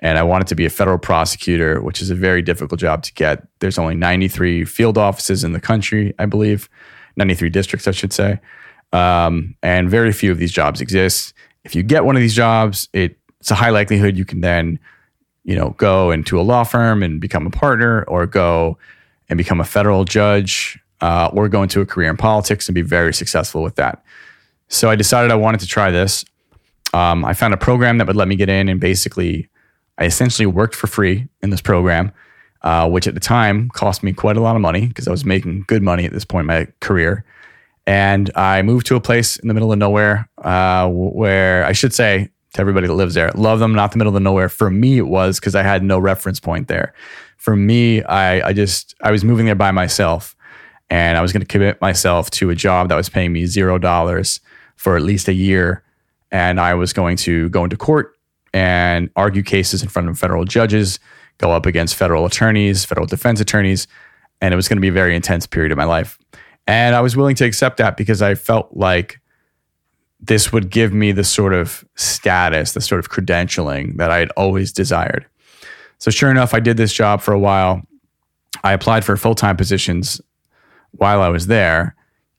and 0.00 0.18
I 0.18 0.24
wanted 0.24 0.48
to 0.48 0.56
be 0.56 0.66
a 0.66 0.70
federal 0.70 0.98
prosecutor, 0.98 1.80
which 1.80 2.02
is 2.02 2.10
a 2.10 2.16
very 2.16 2.42
difficult 2.42 2.80
job 2.80 3.04
to 3.04 3.14
get. 3.14 3.46
There's 3.60 3.78
only 3.78 3.94
93 3.94 4.64
field 4.64 4.98
offices 4.98 5.44
in 5.44 5.52
the 5.52 5.60
country, 5.60 6.12
I 6.18 6.26
believe, 6.26 6.68
93 7.16 7.48
districts, 7.50 7.86
I 7.86 7.92
should 7.92 8.12
say, 8.12 8.40
um, 8.92 9.54
and 9.62 9.88
very 9.88 10.12
few 10.12 10.32
of 10.32 10.38
these 10.38 10.50
jobs 10.50 10.80
exist 10.80 11.34
if 11.64 11.74
you 11.74 11.82
get 11.82 12.04
one 12.04 12.14
of 12.14 12.20
these 12.20 12.34
jobs, 12.34 12.88
it, 12.92 13.18
it's 13.40 13.50
a 13.50 13.54
high 13.54 13.70
likelihood 13.70 14.16
you 14.16 14.24
can 14.24 14.40
then, 14.40 14.78
you 15.44 15.56
know, 15.56 15.70
go 15.70 16.10
into 16.10 16.38
a 16.38 16.42
law 16.42 16.62
firm 16.62 17.02
and 17.02 17.20
become 17.20 17.46
a 17.46 17.50
partner, 17.50 18.04
or 18.04 18.26
go 18.26 18.78
and 19.28 19.38
become 19.38 19.60
a 19.60 19.64
federal 19.64 20.04
judge, 20.04 20.78
uh, 21.00 21.30
or 21.32 21.48
go 21.48 21.62
into 21.62 21.80
a 21.80 21.86
career 21.86 22.10
in 22.10 22.16
politics 22.16 22.68
and 22.68 22.74
be 22.74 22.82
very 22.82 23.12
successful 23.12 23.62
with 23.62 23.76
that. 23.76 24.03
So 24.74 24.90
I 24.90 24.96
decided 24.96 25.30
I 25.30 25.36
wanted 25.36 25.60
to 25.60 25.68
try 25.68 25.92
this. 25.92 26.24
Um, 26.92 27.24
I 27.24 27.32
found 27.32 27.54
a 27.54 27.56
program 27.56 27.98
that 27.98 28.08
would 28.08 28.16
let 28.16 28.26
me 28.26 28.34
get 28.34 28.48
in, 28.48 28.68
and 28.68 28.80
basically, 28.80 29.48
I 29.98 30.04
essentially 30.04 30.46
worked 30.46 30.74
for 30.74 30.88
free 30.88 31.28
in 31.42 31.50
this 31.50 31.60
program, 31.60 32.10
uh, 32.62 32.88
which 32.90 33.06
at 33.06 33.14
the 33.14 33.20
time 33.20 33.68
cost 33.70 34.02
me 34.02 34.12
quite 34.12 34.36
a 34.36 34.40
lot 34.40 34.56
of 34.56 34.62
money 34.62 34.88
because 34.88 35.06
I 35.06 35.12
was 35.12 35.24
making 35.24 35.64
good 35.68 35.80
money 35.80 36.04
at 36.04 36.12
this 36.12 36.24
point 36.24 36.42
in 36.42 36.46
my 36.48 36.66
career. 36.80 37.24
And 37.86 38.32
I 38.34 38.62
moved 38.62 38.86
to 38.86 38.96
a 38.96 39.00
place 39.00 39.36
in 39.36 39.46
the 39.46 39.54
middle 39.54 39.70
of 39.72 39.78
nowhere 39.78 40.28
uh, 40.38 40.88
where 40.88 41.64
I 41.64 41.72
should 41.72 41.94
say 41.94 42.30
to 42.54 42.60
everybody 42.60 42.88
that 42.88 42.94
lives 42.94 43.14
there, 43.14 43.30
love 43.36 43.60
them, 43.60 43.74
not 43.74 43.92
the 43.92 43.98
middle 43.98 44.16
of 44.16 44.22
nowhere. 44.22 44.48
For 44.48 44.70
me, 44.70 44.98
it 44.98 45.06
was 45.06 45.38
because 45.38 45.54
I 45.54 45.62
had 45.62 45.84
no 45.84 46.00
reference 46.00 46.40
point 46.40 46.66
there. 46.66 46.94
For 47.36 47.54
me, 47.54 48.02
I, 48.02 48.48
I 48.48 48.52
just, 48.52 48.96
I 49.02 49.12
was 49.12 49.22
moving 49.22 49.46
there 49.46 49.54
by 49.54 49.70
myself. 49.70 50.34
and 50.90 51.16
I 51.16 51.22
was 51.22 51.32
going 51.32 51.42
to 51.42 51.46
commit 51.46 51.80
myself 51.80 52.30
to 52.32 52.50
a 52.50 52.54
job 52.54 52.88
that 52.88 52.96
was 52.96 53.08
paying 53.08 53.32
me 53.32 53.46
zero 53.46 53.78
dollars 53.78 54.40
for 54.76 54.96
at 54.96 55.02
least 55.02 55.28
a 55.28 55.32
year. 55.32 55.82
And 56.30 56.60
I 56.60 56.74
was 56.74 56.92
going 56.92 57.16
to 57.18 57.48
go 57.50 57.64
into 57.64 57.76
court 57.76 58.16
and 58.52 59.10
argue 59.16 59.42
cases 59.42 59.82
in 59.82 59.88
front 59.88 60.08
of 60.08 60.18
federal 60.18 60.44
judges, 60.44 60.98
go 61.38 61.52
up 61.52 61.66
against 61.66 61.94
federal 61.94 62.24
attorneys, 62.24 62.84
federal 62.84 63.06
defense 63.06 63.40
attorneys. 63.40 63.86
And 64.40 64.52
it 64.52 64.56
was 64.56 64.68
going 64.68 64.76
to 64.76 64.82
be 64.82 64.88
a 64.88 64.92
very 64.92 65.16
intense 65.16 65.46
period 65.46 65.72
of 65.72 65.78
my 65.78 65.84
life. 65.84 66.18
And 66.66 66.94
I 66.94 67.00
was 67.00 67.16
willing 67.16 67.36
to 67.36 67.44
accept 67.44 67.76
that 67.78 67.96
because 67.96 68.22
I 68.22 68.34
felt 68.34 68.76
like 68.76 69.20
this 70.20 70.52
would 70.52 70.70
give 70.70 70.92
me 70.92 71.12
the 71.12 71.24
sort 71.24 71.52
of 71.52 71.84
status, 71.96 72.72
the 72.72 72.80
sort 72.80 72.98
of 72.98 73.10
credentialing 73.10 73.96
that 73.98 74.10
I 74.10 74.18
had 74.18 74.30
always 74.36 74.72
desired. 74.72 75.26
So, 75.98 76.10
sure 76.10 76.30
enough, 76.30 76.54
I 76.54 76.60
did 76.60 76.76
this 76.76 76.92
job 76.92 77.20
for 77.20 77.32
a 77.32 77.38
while. 77.38 77.82
I 78.62 78.72
applied 78.72 79.04
for 79.04 79.16
full 79.16 79.34
time 79.34 79.56
positions 79.56 80.20
while 80.92 81.20
I 81.20 81.28
was 81.28 81.46
there. 81.46 81.94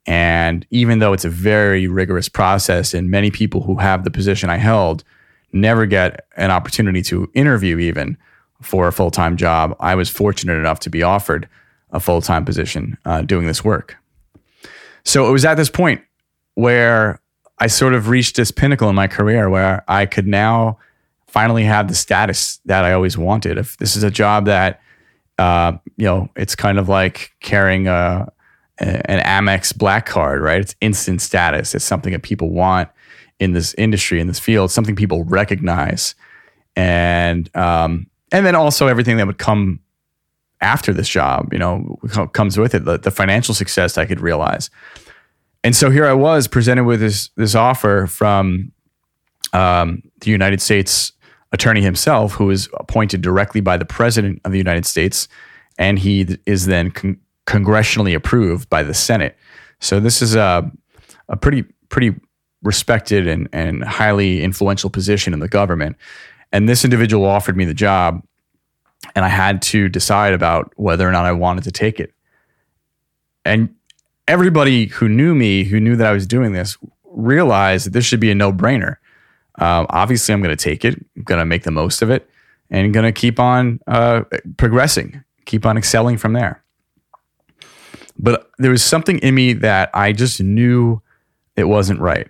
And 0.08 0.66
even 0.70 1.00
though 1.00 1.14
it's 1.14 1.26
a 1.26 1.30
very 1.30 1.88
rigorous 1.88 2.30
process, 2.30 2.94
and 2.94 3.10
many 3.10 3.32
people 3.32 3.62
who 3.62 3.78
have 3.78 4.04
the 4.04 4.12
position 4.12 4.50
I 4.50 4.58
held 4.58 5.04
never 5.52 5.86
get 5.86 6.28
an 6.38 6.52
opportunity 6.52 7.02
to 7.04 7.30
interview 7.34 7.80
even 7.80 8.18
for 8.62 8.88
a 8.88 8.92
full 8.92 9.12
time 9.12 9.38
job, 9.38 9.76
I 9.80 9.96
was 9.96 10.10
fortunate 10.10 10.58
enough 10.58 10.80
to 10.82 10.90
be 10.90 11.02
offered 11.02 11.50
a 11.92 12.00
full 12.00 12.22
time 12.22 12.46
position 12.46 12.98
uh, 13.06 13.22
doing 13.22 13.48
this 13.48 13.64
work. 13.64 13.98
So 15.04 15.28
it 15.28 15.32
was 15.32 15.46
at 15.46 15.56
this 15.56 15.70
point 15.70 16.02
where 16.56 17.22
I 17.60 17.68
sort 17.68 17.94
of 17.94 18.10
reached 18.10 18.36
this 18.36 18.52
pinnacle 18.52 18.90
in 18.90 18.96
my 18.96 19.08
career 19.08 19.50
where 19.50 19.84
I 19.88 20.06
could 20.06 20.28
now 20.28 20.78
finally 21.28 21.64
have 21.64 21.88
the 21.88 21.96
status 21.96 22.60
that 22.66 22.84
I 22.84 22.94
always 22.94 23.18
wanted. 23.18 23.58
If 23.58 23.78
this 23.78 23.96
is 23.96 24.04
a 24.04 24.12
job 24.12 24.46
that, 24.46 24.82
uh, 25.38 25.74
you 25.98 26.06
know, 26.06 26.30
it's 26.36 26.56
kind 26.56 26.80
of 26.80 26.90
like 26.90 27.32
carrying 27.40 27.88
a, 27.88 28.32
an 28.79 29.20
Amex 29.20 29.75
black 29.75 30.05
card, 30.05 30.41
right? 30.41 30.60
It's 30.60 30.75
instant 30.82 31.22
status. 31.22 31.75
It's 31.75 31.86
something 31.86 32.13
that 32.13 32.24
people 32.24 32.50
want 32.50 32.89
in 33.39 33.53
this 33.53 33.74
industry, 33.75 34.20
in 34.20 34.27
this 34.27 34.39
field, 34.39 34.72
something 34.72 34.96
people 34.96 35.24
recognize. 35.24 36.15
And, 36.75 37.50
um, 37.55 38.08
and 38.32 38.46
then 38.46 38.55
also 38.55 38.88
everything 38.88 39.17
that 39.17 39.27
would 39.27 39.38
come 39.38 39.79
after 40.62 40.94
this 40.94 41.08
job, 41.08 41.53
you 41.53 41.60
know, 41.60 41.98
comes 42.34 42.58
with 42.58 42.74
it, 42.74 42.86
the, 42.86 42.98
the 42.98 43.12
financial 43.12 43.53
success 43.53 43.98
I 43.98 44.05
could 44.05 44.20
realize. 44.20 44.70
And 45.63 45.75
so 45.75 45.89
here 45.89 46.05
I 46.05 46.13
was 46.13 46.48
presented 46.48 46.84
with 46.84 47.00
this 47.00 47.29
this 47.38 47.55
offer 47.55 48.05
from 48.08 48.72
um, 49.51 50.03
the 50.20 50.29
United 50.29 50.62
States 50.62 51.12
attorney 51.51 51.82
himself, 51.82 52.34
who 52.34 52.51
is 52.51 52.70
appointed 52.75 53.22
directly 53.22 53.62
by 53.62 53.75
the 53.75 53.86
president 53.86 54.41
of 54.46 54.51
the 54.51 54.60
United 54.60 54.86
States, 54.86 55.27
and 55.77 55.98
he 55.98 56.38
is 56.46 56.67
then 56.67 56.91
con- 56.91 57.20
congressionally 57.46 58.16
approved 58.16 58.70
by 58.70 58.84
the 58.84 58.94
Senate. 58.94 59.38
So 59.80 60.00
this 60.00 60.22
is 60.22 60.36
a 60.36 60.72
a 61.30 61.38
pretty 61.38 61.64
pretty 61.90 62.16
respected 62.62 63.28
and, 63.28 63.48
and 63.54 63.84
highly 63.84 64.44
influential 64.44 64.90
position 64.90 65.34
in 65.34 65.40
the 65.40 65.48
government. 65.48 65.96
And 66.52 66.68
this 66.68 66.84
individual 66.84 67.25
offered 67.25 67.56
me 67.56 67.66
the 67.66 67.74
job, 67.74 68.24
and 69.16 69.24
I 69.24 69.30
had 69.30 69.62
to 69.64 69.90
decide 69.90 70.34
about 70.34 70.72
whether 70.75 71.08
or 71.08 71.12
not 71.12 71.25
I 71.25 71.32
wanted 71.32 71.64
to 71.66 71.72
take 71.72 72.00
it. 72.00 72.14
And 73.44 73.75
everybody 74.28 74.88
who 74.88 75.08
knew 75.08 75.36
me, 75.36 75.64
who 75.64 75.80
knew 75.80 75.96
that 75.96 76.08
I 76.08 76.12
was 76.12 76.25
doing 76.25 76.54
this, 76.54 76.78
realized 77.04 77.86
that 77.86 77.92
this 77.92 78.06
should 78.06 78.20
be 78.20 78.32
a 78.32 78.36
no 78.36 78.52
brainer. 78.52 78.98
Um, 79.60 79.86
obviously, 79.90 80.34
I'm 80.34 80.42
going 80.42 80.56
to 80.56 80.64
take 80.64 80.84
it, 80.84 80.96
I'm 81.16 81.24
going 81.24 81.40
to 81.40 81.46
make 81.46 81.64
the 81.64 81.72
most 81.72 82.02
of 82.02 82.10
it, 82.10 82.30
and 82.70 82.94
going 82.94 83.06
to 83.06 83.12
keep 83.12 83.40
on 83.40 83.80
uh, 83.88 84.24
progressing, 84.58 85.24
keep 85.46 85.65
on 85.65 85.78
excelling 85.78 86.17
from 86.17 86.34
there. 86.34 86.63
But 88.17 88.49
there 88.58 88.71
was 88.71 88.84
something 88.84 89.19
in 89.19 89.36
me 89.36 89.54
that 89.54 89.89
I 89.93 90.13
just 90.13 90.41
knew 90.41 91.01
it 91.56 91.65
wasn't 91.65 91.99
right. 91.99 92.28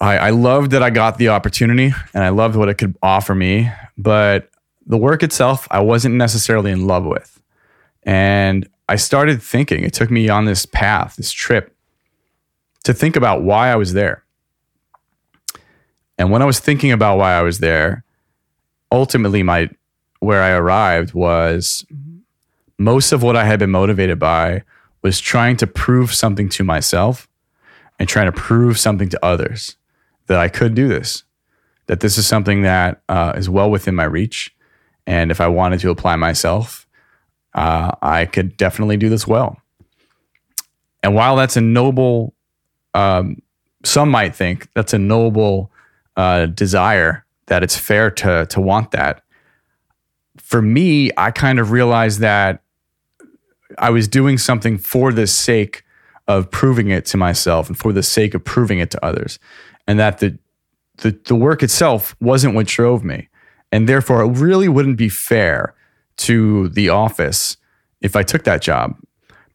I, 0.00 0.16
I 0.18 0.30
loved 0.30 0.72
that 0.72 0.82
I 0.82 0.90
got 0.90 1.18
the 1.18 1.28
opportunity 1.28 1.92
and 2.12 2.24
I 2.24 2.28
loved 2.28 2.56
what 2.56 2.68
it 2.68 2.74
could 2.74 2.96
offer 3.02 3.34
me, 3.34 3.70
but 3.96 4.50
the 4.86 4.98
work 4.98 5.22
itself, 5.22 5.66
I 5.70 5.80
wasn't 5.80 6.16
necessarily 6.16 6.70
in 6.70 6.86
love 6.86 7.04
with. 7.04 7.40
And 8.02 8.68
I 8.88 8.96
started 8.96 9.42
thinking, 9.42 9.82
it 9.82 9.94
took 9.94 10.10
me 10.10 10.28
on 10.28 10.44
this 10.44 10.66
path, 10.66 11.16
this 11.16 11.32
trip, 11.32 11.74
to 12.84 12.92
think 12.92 13.16
about 13.16 13.42
why 13.42 13.70
I 13.70 13.76
was 13.76 13.94
there. 13.94 14.24
And 16.18 16.30
when 16.30 16.42
I 16.42 16.44
was 16.44 16.60
thinking 16.60 16.92
about 16.92 17.16
why 17.16 17.32
I 17.32 17.42
was 17.42 17.60
there, 17.60 18.04
ultimately 18.92 19.42
my 19.42 19.70
where 20.20 20.42
I 20.42 20.50
arrived 20.50 21.12
was 21.12 21.84
mm-hmm. 21.92 22.18
most 22.78 23.12
of 23.12 23.22
what 23.22 23.36
I 23.36 23.44
had 23.44 23.58
been 23.58 23.70
motivated 23.70 24.18
by 24.18 24.62
was 25.04 25.20
trying 25.20 25.56
to 25.58 25.66
prove 25.68 26.12
something 26.12 26.48
to 26.48 26.64
myself 26.64 27.28
and 28.00 28.08
trying 28.08 28.26
to 28.26 28.32
prove 28.32 28.76
something 28.76 29.08
to 29.10 29.24
others 29.24 29.76
that 30.26 30.40
I 30.40 30.48
could 30.48 30.74
do 30.74 30.88
this, 30.88 31.22
that 31.86 32.00
this 32.00 32.18
is 32.18 32.26
something 32.26 32.62
that 32.62 33.02
uh, 33.08 33.34
is 33.36 33.48
well 33.48 33.70
within 33.70 33.94
my 33.94 34.04
reach. 34.04 34.52
And 35.06 35.30
if 35.30 35.40
I 35.40 35.46
wanted 35.46 35.78
to 35.80 35.90
apply 35.90 36.16
myself 36.16 36.84
uh, 37.54 37.92
I 38.02 38.26
could 38.26 38.56
definitely 38.56 38.96
do 38.96 39.08
this 39.08 39.26
well. 39.26 39.58
And 41.02 41.14
while 41.14 41.36
that's 41.36 41.56
a 41.56 41.60
noble, 41.60 42.34
um, 42.94 43.40
some 43.84 44.08
might 44.08 44.34
think 44.34 44.68
that's 44.74 44.92
a 44.92 44.98
noble 44.98 45.70
uh, 46.16 46.46
desire 46.46 47.24
that 47.46 47.62
it's 47.62 47.76
fair 47.76 48.10
to 48.10 48.46
to 48.46 48.60
want 48.60 48.90
that. 48.92 49.22
For 50.38 50.60
me, 50.60 51.10
I 51.16 51.30
kind 51.30 51.58
of 51.58 51.70
realized 51.70 52.20
that 52.20 52.62
I 53.78 53.90
was 53.90 54.08
doing 54.08 54.38
something 54.38 54.78
for 54.78 55.12
the 55.12 55.26
sake 55.26 55.84
of 56.26 56.50
proving 56.50 56.88
it 56.88 57.04
to 57.06 57.16
myself 57.16 57.68
and 57.68 57.78
for 57.78 57.92
the 57.92 58.02
sake 58.02 58.34
of 58.34 58.44
proving 58.44 58.78
it 58.78 58.90
to 58.92 59.04
others, 59.04 59.38
and 59.86 59.98
that 59.98 60.18
the 60.18 60.38
the, 60.98 61.18
the 61.24 61.34
work 61.34 61.62
itself 61.62 62.14
wasn't 62.20 62.54
what 62.54 62.66
drove 62.66 63.02
me, 63.04 63.28
and 63.72 63.88
therefore 63.88 64.22
it 64.22 64.38
really 64.38 64.68
wouldn't 64.68 64.96
be 64.96 65.08
fair 65.08 65.74
to 66.16 66.68
the 66.70 66.88
office 66.88 67.56
if 68.00 68.14
I 68.14 68.22
took 68.22 68.44
that 68.44 68.62
job. 68.62 68.96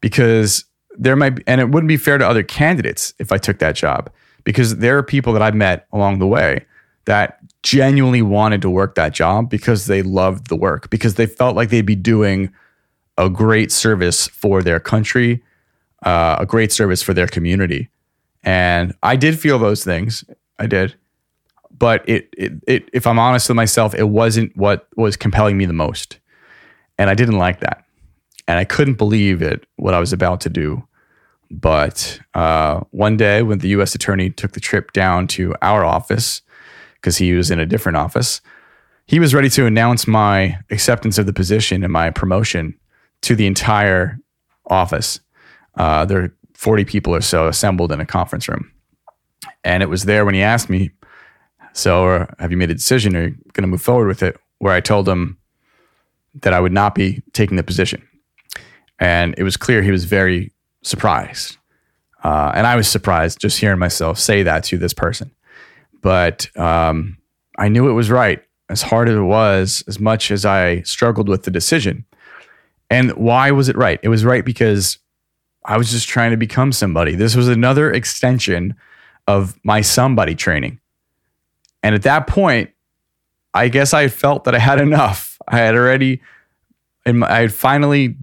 Because 0.00 0.64
there 0.98 1.16
might 1.16 1.30
be, 1.30 1.42
and 1.46 1.60
it 1.60 1.70
wouldn't 1.70 1.88
be 1.88 1.96
fair 1.96 2.18
to 2.18 2.26
other 2.26 2.42
candidates 2.42 3.14
if 3.18 3.32
I 3.32 3.38
took 3.38 3.58
that 3.58 3.74
job. 3.74 4.10
Because 4.44 4.78
there 4.78 4.96
are 4.98 5.02
people 5.02 5.32
that 5.32 5.42
I've 5.42 5.54
met 5.54 5.86
along 5.92 6.18
the 6.18 6.26
way 6.26 6.64
that 7.04 7.38
genuinely 7.62 8.22
wanted 8.22 8.62
to 8.62 8.70
work 8.70 8.94
that 8.94 9.12
job 9.12 9.50
because 9.50 9.86
they 9.86 10.02
loved 10.02 10.48
the 10.48 10.56
work 10.56 10.88
because 10.90 11.14
they 11.16 11.26
felt 11.26 11.56
like 11.56 11.68
they'd 11.68 11.82
be 11.82 11.96
doing 11.96 12.52
a 13.20 13.28
great 13.28 13.70
service 13.70 14.28
for 14.28 14.62
their 14.62 14.80
country, 14.80 15.42
uh, 16.04 16.36
a 16.38 16.46
great 16.46 16.72
service 16.72 17.02
for 17.02 17.12
their 17.12 17.26
community. 17.26 17.90
And 18.42 18.94
I 19.02 19.16
did 19.16 19.38
feel 19.38 19.58
those 19.58 19.84
things. 19.84 20.24
I 20.58 20.66
did. 20.66 20.94
But 21.76 22.06
it, 22.08 22.28
it, 22.36 22.52
it, 22.66 22.88
if 22.94 23.06
I'm 23.06 23.18
honest 23.18 23.48
with 23.48 23.56
myself, 23.56 23.94
it 23.94 24.08
wasn't 24.08 24.56
what 24.56 24.88
was 24.96 25.16
compelling 25.16 25.58
me 25.58 25.66
the 25.66 25.74
most. 25.74 26.18
And 26.98 27.10
I 27.10 27.14
didn't 27.14 27.38
like 27.38 27.60
that. 27.60 27.84
And 28.48 28.58
I 28.58 28.64
couldn't 28.64 28.94
believe 28.94 29.42
it, 29.42 29.66
what 29.76 29.94
I 29.94 30.00
was 30.00 30.12
about 30.12 30.40
to 30.42 30.50
do. 30.50 30.86
But 31.50 32.20
uh, 32.34 32.80
one 32.90 33.16
day, 33.16 33.42
when 33.42 33.58
the 33.58 33.68
U.S. 33.68 33.94
attorney 33.94 34.30
took 34.30 34.52
the 34.52 34.60
trip 34.60 34.92
down 34.92 35.26
to 35.28 35.54
our 35.60 35.84
office, 35.84 36.42
because 36.94 37.18
he 37.18 37.34
was 37.34 37.50
in 37.50 37.58
a 37.58 37.66
different 37.66 37.96
office, 37.96 38.40
he 39.06 39.18
was 39.18 39.34
ready 39.34 39.50
to 39.50 39.66
announce 39.66 40.06
my 40.06 40.58
acceptance 40.70 41.18
of 41.18 41.26
the 41.26 41.32
position 41.32 41.82
and 41.82 41.92
my 41.92 42.10
promotion 42.10 42.78
to 43.22 43.34
the 43.34 43.46
entire 43.46 44.18
office. 44.66 45.20
Uh, 45.76 46.04
there 46.04 46.22
are 46.22 46.34
40 46.54 46.84
people 46.84 47.14
or 47.14 47.20
so 47.20 47.48
assembled 47.48 47.92
in 47.92 48.00
a 48.00 48.06
conference 48.06 48.48
room. 48.48 48.70
And 49.64 49.82
it 49.82 49.88
was 49.88 50.04
there 50.04 50.24
when 50.24 50.34
he 50.34 50.42
asked 50.42 50.70
me, 50.70 50.90
So, 51.72 52.08
uh, 52.08 52.26
have 52.38 52.50
you 52.50 52.56
made 52.56 52.70
a 52.70 52.74
decision? 52.74 53.16
Are 53.16 53.28
you 53.28 53.30
going 53.52 53.62
to 53.62 53.68
move 53.68 53.82
forward 53.82 54.08
with 54.08 54.22
it? 54.22 54.38
Where 54.58 54.74
I 54.74 54.80
told 54.80 55.08
him, 55.08 55.38
that 56.42 56.52
I 56.52 56.60
would 56.60 56.72
not 56.72 56.94
be 56.94 57.22
taking 57.32 57.56
the 57.56 57.62
position. 57.62 58.06
And 58.98 59.34
it 59.38 59.42
was 59.42 59.56
clear 59.56 59.82
he 59.82 59.90
was 59.90 60.04
very 60.04 60.52
surprised. 60.82 61.56
Uh, 62.22 62.52
and 62.54 62.66
I 62.66 62.76
was 62.76 62.88
surprised 62.88 63.40
just 63.40 63.58
hearing 63.58 63.78
myself 63.78 64.18
say 64.18 64.42
that 64.42 64.64
to 64.64 64.78
this 64.78 64.92
person. 64.92 65.30
But 66.02 66.54
um, 66.56 67.18
I 67.58 67.68
knew 67.68 67.88
it 67.88 67.94
was 67.94 68.10
right, 68.10 68.42
as 68.68 68.82
hard 68.82 69.08
as 69.08 69.16
it 69.16 69.22
was, 69.22 69.82
as 69.88 69.98
much 69.98 70.30
as 70.30 70.44
I 70.44 70.82
struggled 70.82 71.28
with 71.28 71.44
the 71.44 71.50
decision. 71.50 72.04
And 72.90 73.12
why 73.12 73.52
was 73.52 73.68
it 73.68 73.76
right? 73.76 74.00
It 74.02 74.08
was 74.08 74.24
right 74.24 74.44
because 74.44 74.98
I 75.64 75.78
was 75.78 75.90
just 75.90 76.08
trying 76.08 76.32
to 76.32 76.36
become 76.36 76.72
somebody. 76.72 77.14
This 77.14 77.36
was 77.36 77.48
another 77.48 77.92
extension 77.92 78.74
of 79.26 79.58
my 79.64 79.80
somebody 79.80 80.34
training. 80.34 80.80
And 81.82 81.94
at 81.94 82.02
that 82.02 82.26
point, 82.26 82.70
I 83.54 83.68
guess 83.68 83.94
I 83.94 84.08
felt 84.08 84.44
that 84.44 84.54
I 84.54 84.58
had 84.58 84.80
enough 84.80 85.30
I 85.50 85.58
had 85.58 85.74
already, 85.74 86.20
my, 87.06 87.30
I 87.30 87.40
had 87.40 87.52
finally 87.52 88.16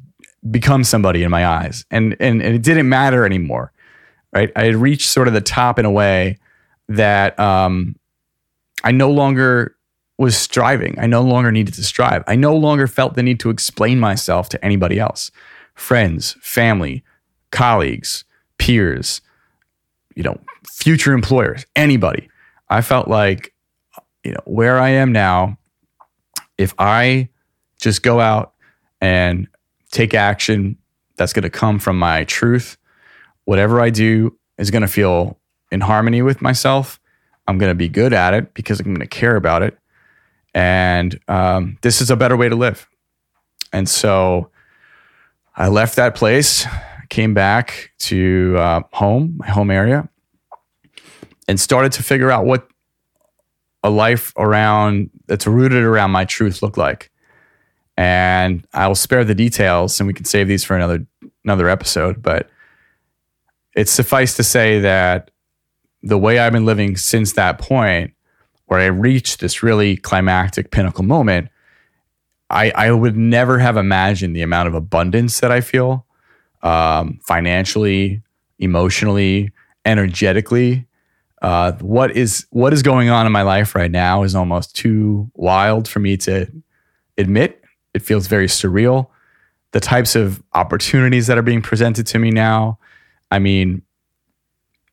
become 0.49 0.83
somebody 0.83 1.23
in 1.23 1.31
my 1.31 1.45
eyes, 1.45 1.85
and, 1.91 2.15
and 2.19 2.41
and 2.41 2.55
it 2.55 2.63
didn't 2.63 2.87
matter 2.87 3.25
anymore, 3.25 3.73
right? 4.31 4.51
I 4.55 4.65
had 4.65 4.75
reached 4.75 5.09
sort 5.09 5.27
of 5.27 5.33
the 5.33 5.41
top 5.41 5.77
in 5.77 5.85
a 5.85 5.91
way 5.91 6.37
that 6.87 7.37
um, 7.39 7.95
I 8.83 8.91
no 8.91 9.11
longer 9.11 9.75
was 10.17 10.35
striving. 10.35 10.97
I 10.99 11.05
no 11.07 11.21
longer 11.21 11.51
needed 11.51 11.75
to 11.75 11.83
strive. 11.83 12.23
I 12.27 12.35
no 12.35 12.55
longer 12.55 12.87
felt 12.87 13.13
the 13.13 13.23
need 13.23 13.39
to 13.41 13.49
explain 13.49 13.99
myself 13.99 14.49
to 14.49 14.65
anybody 14.65 14.99
else, 14.99 15.31
friends, 15.75 16.35
family, 16.41 17.03
colleagues, 17.51 18.23
peers, 18.57 19.21
you 20.15 20.23
know, 20.23 20.39
future 20.65 21.13
employers, 21.13 21.65
anybody. 21.75 22.29
I 22.69 22.81
felt 22.81 23.07
like, 23.07 23.53
you 24.23 24.31
know, 24.31 24.41
where 24.45 24.79
I 24.79 24.89
am 24.89 25.11
now, 25.11 25.57
if 26.57 26.73
I 26.79 27.29
just 27.79 28.01
go 28.01 28.19
out 28.19 28.53
and 28.99 29.47
take 29.91 30.13
action 30.13 30.77
that's 31.15 31.33
going 31.33 31.43
to 31.43 31.49
come 31.49 31.77
from 31.77 31.99
my 31.99 32.23
truth, 32.23 32.77
whatever 33.45 33.79
I 33.79 33.91
do 33.91 34.37
is 34.57 34.71
going 34.71 34.81
to 34.81 34.87
feel 34.87 35.39
in 35.71 35.81
harmony 35.81 36.21
with 36.21 36.41
myself. 36.41 36.99
I'm 37.47 37.57
going 37.57 37.71
to 37.71 37.75
be 37.75 37.87
good 37.87 38.13
at 38.13 38.33
it 38.33 38.53
because 38.53 38.79
I'm 38.79 38.87
going 38.87 38.99
to 38.99 39.07
care 39.07 39.35
about 39.35 39.61
it. 39.61 39.77
And 40.57 41.19
um, 41.27 41.77
this 41.83 42.01
is 42.01 42.09
a 42.09 42.15
better 42.15 42.35
way 42.35 42.49
to 42.49 42.55
live. 42.55 42.89
And 43.71 43.87
so 43.87 44.49
I 45.55 45.67
left 45.67 45.97
that 45.97 46.15
place, 46.15 46.65
came 47.09 47.35
back 47.35 47.91
to 47.99 48.55
uh, 48.57 48.81
home, 48.91 49.35
my 49.37 49.47
home 49.47 49.69
area, 49.69 50.09
and 51.47 51.59
started 51.59 51.91
to 51.91 52.01
figure 52.01 52.31
out 52.31 52.47
what 52.47 52.67
a 53.83 53.91
life 53.91 54.33
around 54.35 55.11
that's 55.27 55.45
rooted 55.45 55.83
around 55.83 56.09
my 56.09 56.25
truth 56.25 56.63
looked 56.63 56.77
like. 56.77 57.11
And 57.95 58.65
I'll 58.73 58.95
spare 58.95 59.23
the 59.23 59.35
details 59.35 59.99
and 59.99 60.07
we 60.07 60.13
can 60.15 60.25
save 60.25 60.47
these 60.47 60.63
for 60.63 60.75
another 60.75 61.05
another 61.43 61.69
episode, 61.69 62.23
but 62.23 62.49
it's 63.75 63.91
suffice 63.91 64.35
to 64.37 64.43
say 64.43 64.79
that 64.79 65.29
the 66.01 66.17
way 66.17 66.39
I've 66.39 66.51
been 66.51 66.65
living 66.65 66.97
since 66.97 67.33
that 67.33 67.59
point, 67.59 68.15
where 68.67 68.79
I 68.79 68.85
reached 68.85 69.39
this 69.39 69.63
really 69.63 69.97
climactic 69.97 70.71
pinnacle 70.71 71.03
moment, 71.03 71.49
I, 72.49 72.71
I 72.71 72.91
would 72.91 73.17
never 73.17 73.59
have 73.59 73.75
imagined 73.75 74.35
the 74.35 74.41
amount 74.41 74.67
of 74.67 74.73
abundance 74.73 75.39
that 75.39 75.51
I 75.51 75.61
feel 75.61 76.05
um, 76.61 77.19
financially, 77.23 78.21
emotionally, 78.59 79.51
energetically. 79.85 80.85
Uh, 81.41 81.73
what 81.73 82.11
is 82.11 82.45
what 82.49 82.73
is 82.73 82.81
going 82.81 83.09
on 83.09 83.25
in 83.25 83.31
my 83.31 83.43
life 83.43 83.75
right 83.75 83.91
now 83.91 84.23
is 84.23 84.33
almost 84.33 84.75
too 84.75 85.29
wild 85.35 85.87
for 85.87 85.99
me 85.99 86.17
to 86.17 86.47
admit. 87.17 87.63
It 87.93 88.01
feels 88.01 88.27
very 88.27 88.47
surreal. 88.47 89.07
The 89.71 89.79
types 89.79 90.15
of 90.15 90.41
opportunities 90.53 91.27
that 91.27 91.37
are 91.37 91.43
being 91.43 91.61
presented 91.61 92.07
to 92.07 92.19
me 92.19 92.31
now. 92.31 92.79
I 93.29 93.39
mean, 93.39 93.81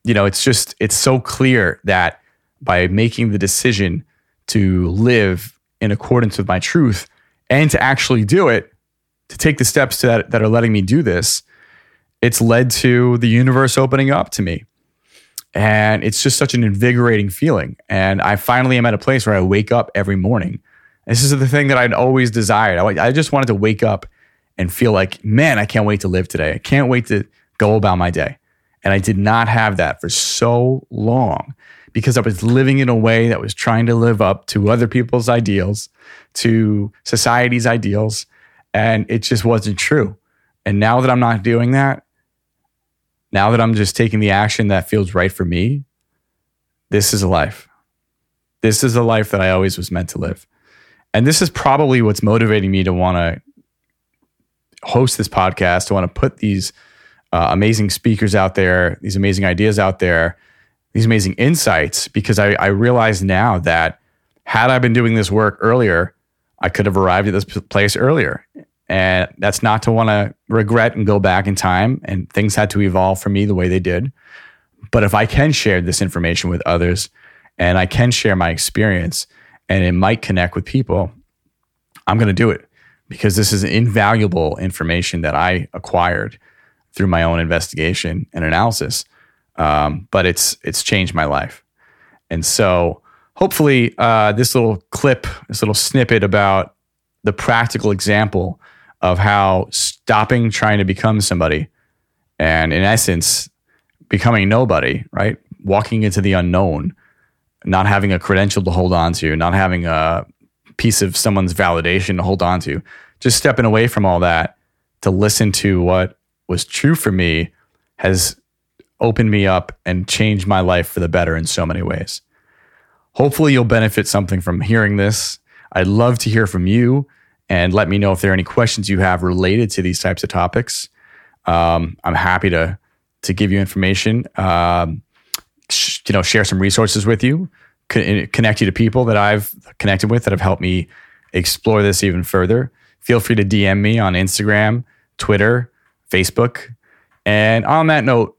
you 0.03 0.13
know, 0.13 0.25
it's 0.25 0.43
just 0.43 0.75
it's 0.79 0.95
so 0.95 1.19
clear 1.19 1.79
that 1.85 2.19
by 2.65 2.87
making 2.87 3.31
the 3.31 3.37
decision 3.37 4.03
to 4.47 4.89
live 4.89 5.57
in 5.79 5.91
accordance 5.91 6.37
with 6.37 6.47
my 6.47 6.59
truth, 6.59 7.07
and 7.49 7.69
to 7.71 7.81
actually 7.81 8.25
do 8.25 8.47
it, 8.47 8.73
to 9.29 9.37
take 9.37 9.57
the 9.57 9.65
steps 9.65 10.01
that, 10.01 10.31
that 10.31 10.41
are 10.41 10.47
letting 10.47 10.73
me 10.73 10.81
do 10.81 11.01
this, 11.01 11.43
it's 12.21 12.41
led 12.41 12.71
to 12.71 13.17
the 13.19 13.27
universe 13.27 13.77
opening 13.77 14.09
up 14.11 14.29
to 14.31 14.41
me. 14.41 14.65
And 15.53 16.03
it's 16.03 16.21
just 16.21 16.37
such 16.37 16.53
an 16.53 16.63
invigorating 16.63 17.29
feeling. 17.29 17.77
And 17.87 18.21
I 18.21 18.35
finally 18.35 18.77
am 18.77 18.85
at 18.85 18.93
a 18.93 18.97
place 18.97 19.25
where 19.25 19.35
I 19.35 19.41
wake 19.41 19.71
up 19.71 19.89
every 19.95 20.15
morning. 20.15 20.59
This 21.07 21.23
is 21.23 21.37
the 21.37 21.47
thing 21.47 21.67
that 21.67 21.77
I'd 21.77 21.93
always 21.93 22.31
desired. 22.31 22.79
I, 22.79 23.07
I 23.07 23.11
just 23.11 23.31
wanted 23.31 23.47
to 23.47 23.55
wake 23.55 23.83
up 23.83 24.05
and 24.57 24.73
feel 24.73 24.91
like, 24.91 25.23
man, 25.23 25.59
I 25.59 25.65
can't 25.65 25.85
wait 25.85 26.01
to 26.01 26.07
live 26.07 26.27
today. 26.27 26.53
I 26.53 26.57
can't 26.57 26.89
wait 26.89 27.05
to 27.07 27.25
go 27.57 27.75
about 27.75 27.97
my 27.97 28.09
day. 28.09 28.37
And 28.83 28.93
I 28.93 28.99
did 28.99 29.17
not 29.17 29.47
have 29.47 29.77
that 29.77 30.01
for 30.01 30.09
so 30.09 30.85
long 30.89 31.53
because 31.95 32.17
I 32.17 32.21
was 32.21 32.43
living 32.43 32.79
in 32.79 32.89
a 32.89 32.95
way 32.95 33.29
that 33.29 33.39
was 33.39 33.53
trying 33.53 33.85
to 33.85 33.95
live 33.95 34.21
up 34.21 34.47
to 34.47 34.69
other 34.69 34.85
people's 34.85 35.29
ideals, 35.29 35.87
to 36.33 36.91
society's 37.05 37.65
ideals, 37.65 38.25
and 38.73 39.05
it 39.07 39.19
just 39.19 39.45
wasn't 39.45 39.79
true. 39.79 40.17
And 40.65 40.77
now 40.77 40.99
that 40.99 41.09
I'm 41.09 41.21
not 41.21 41.41
doing 41.41 41.71
that, 41.71 42.03
now 43.31 43.49
that 43.51 43.61
I'm 43.61 43.75
just 43.75 43.95
taking 43.95 44.19
the 44.19 44.31
action 44.31 44.67
that 44.67 44.89
feels 44.89 45.13
right 45.13 45.31
for 45.31 45.45
me, 45.45 45.85
this 46.89 47.13
is 47.13 47.23
a 47.23 47.29
life. 47.29 47.69
This 48.59 48.83
is 48.83 48.97
a 48.97 49.03
life 49.03 49.31
that 49.31 49.39
I 49.39 49.51
always 49.51 49.77
was 49.77 49.89
meant 49.89 50.09
to 50.09 50.17
live. 50.17 50.45
And 51.13 51.25
this 51.25 51.41
is 51.41 51.49
probably 51.49 52.01
what's 52.01 52.21
motivating 52.21 52.71
me 52.71 52.83
to 52.83 52.91
want 52.91 53.15
to 53.15 53.41
host 54.83 55.17
this 55.17 55.29
podcast, 55.29 55.87
to 55.87 55.93
want 55.93 56.13
to 56.13 56.19
put 56.19 56.37
these 56.37 56.73
uh, 57.31 57.47
amazing 57.51 57.89
speakers 57.89 58.35
out 58.35 58.55
there, 58.55 58.99
these 59.01 59.15
amazing 59.15 59.45
ideas 59.45 59.79
out 59.79 59.99
there 59.99 60.37
these 60.95 61.05
amazing 61.05 61.33
insights 61.33 62.07
because 62.07 62.39
I, 62.39 62.53
I 62.53 62.67
realize 62.67 63.21
now 63.21 63.59
that 63.59 63.99
had 64.45 64.69
I 64.69 64.79
been 64.79 64.93
doing 64.93 65.13
this 65.13 65.29
work 65.29 65.57
earlier, 65.59 66.15
I 66.61 66.69
could 66.69 66.85
have 66.85 66.95
arrived 66.95 67.27
at 67.27 67.31
this 67.31 67.43
place 67.43 67.97
earlier. 67.97 68.47
And 68.87 69.27
that's 69.37 69.61
not 69.61 69.83
to 69.83 69.91
want 69.91 70.07
to 70.07 70.33
regret 70.47 70.95
and 70.95 71.05
go 71.05 71.19
back 71.19 71.47
in 71.47 71.55
time. 71.55 71.99
And 72.05 72.31
things 72.31 72.55
had 72.55 72.69
to 72.69 72.81
evolve 72.81 73.21
for 73.21 73.27
me 73.27 73.43
the 73.43 73.53
way 73.53 73.67
they 73.67 73.79
did. 73.79 74.13
But 74.89 75.03
if 75.03 75.13
I 75.13 75.25
can 75.25 75.51
share 75.51 75.81
this 75.81 76.01
information 76.01 76.49
with 76.49 76.61
others 76.65 77.09
and 77.57 77.77
I 77.77 77.87
can 77.87 78.09
share 78.09 78.37
my 78.37 78.49
experience 78.49 79.27
and 79.67 79.83
it 79.83 79.91
might 79.91 80.21
connect 80.21 80.55
with 80.55 80.63
people, 80.63 81.11
I'm 82.07 82.17
going 82.17 82.27
to 82.27 82.33
do 82.33 82.51
it 82.51 82.69
because 83.09 83.35
this 83.35 83.51
is 83.51 83.65
invaluable 83.65 84.55
information 84.59 85.23
that 85.23 85.35
I 85.35 85.67
acquired 85.73 86.39
through 86.93 87.07
my 87.07 87.23
own 87.23 87.41
investigation 87.41 88.27
and 88.31 88.45
analysis 88.45 89.03
um, 89.57 90.07
but 90.11 90.25
it's 90.25 90.57
it's 90.63 90.83
changed 90.83 91.13
my 91.13 91.25
life. 91.25 91.63
And 92.29 92.45
so 92.45 93.01
hopefully 93.35 93.93
uh, 93.97 94.31
this 94.31 94.55
little 94.55 94.77
clip, 94.91 95.27
this 95.47 95.61
little 95.61 95.73
snippet 95.73 96.23
about 96.23 96.75
the 97.23 97.33
practical 97.33 97.91
example 97.91 98.59
of 99.01 99.17
how 99.19 99.67
stopping 99.71 100.49
trying 100.49 100.77
to 100.77 100.85
become 100.85 101.21
somebody 101.21 101.67
and 102.39 102.73
in 102.73 102.83
essence 102.83 103.49
becoming 104.09 104.49
nobody, 104.49 105.03
right? 105.11 105.37
Walking 105.63 106.03
into 106.03 106.21
the 106.21 106.33
unknown, 106.33 106.95
not 107.65 107.87
having 107.87 108.13
a 108.13 108.19
credential 108.19 108.63
to 108.63 108.71
hold 108.71 108.93
on 108.93 109.13
to, 109.13 109.35
not 109.35 109.53
having 109.53 109.85
a 109.85 110.25
piece 110.77 111.01
of 111.01 111.17
someone's 111.17 111.53
validation 111.53 112.17
to 112.17 112.23
hold 112.23 112.41
on 112.41 112.59
to, 112.61 112.81
just 113.19 113.37
stepping 113.37 113.65
away 113.65 113.87
from 113.87 114.05
all 114.05 114.19
that 114.19 114.57
to 115.01 115.09
listen 115.09 115.51
to 115.51 115.81
what 115.81 116.17
was 116.47 116.65
true 116.65 116.95
for 116.95 117.11
me 117.11 117.51
has 117.97 118.39
opened 118.99 119.31
me 119.31 119.45
up 119.45 119.77
and 119.85 120.07
changed 120.07 120.47
my 120.47 120.59
life 120.59 120.87
for 120.87 120.99
the 120.99 121.09
better 121.09 121.35
in 121.35 121.45
so 121.45 121.65
many 121.65 121.81
ways. 121.81 122.21
Hopefully, 123.13 123.53
you'll 123.53 123.63
benefit 123.63 124.07
something 124.07 124.41
from 124.41 124.61
hearing 124.61 124.97
this. 124.97 125.39
I'd 125.71 125.87
love 125.87 126.19
to 126.19 126.29
hear 126.29 126.47
from 126.47 126.67
you 126.67 127.07
and 127.49 127.73
let 127.73 127.87
me 127.87 127.97
know 127.97 128.11
if 128.11 128.21
there 128.21 128.31
are 128.31 128.33
any 128.33 128.43
questions 128.43 128.89
you 128.89 128.99
have 128.99 129.23
related 129.23 129.69
to 129.71 129.81
these 129.81 129.99
types 129.99 130.23
of 130.23 130.29
topics. 130.29 130.89
Um, 131.45 131.97
I'm 132.03 132.15
happy 132.15 132.49
to 132.49 132.77
to 133.23 133.33
give 133.33 133.51
you 133.51 133.59
information. 133.59 134.25
Um, 134.35 135.01
sh- 135.69 136.01
you 136.07 136.13
know, 136.13 136.21
share 136.21 136.45
some 136.45 136.59
resources 136.59 137.05
with 137.05 137.23
you, 137.23 137.49
co- 137.89 138.27
connect 138.27 138.61
you 138.61 138.65
to 138.65 138.71
people 138.71 139.05
that 139.05 139.17
I've 139.17 139.53
connected 139.79 140.11
with 140.11 140.23
that 140.25 140.31
have 140.31 140.41
helped 140.41 140.61
me 140.61 140.87
explore 141.33 141.81
this 141.81 142.03
even 142.03 142.23
further. 142.23 142.71
Feel 142.99 143.19
free 143.19 143.35
to 143.35 143.43
DM 143.43 143.79
me 143.79 143.99
on 143.99 144.13
Instagram, 144.13 144.83
Twitter, 145.17 145.71
Facebook. 146.09 146.73
And 147.25 147.65
on 147.65 147.87
that 147.87 148.03
note, 148.03 148.34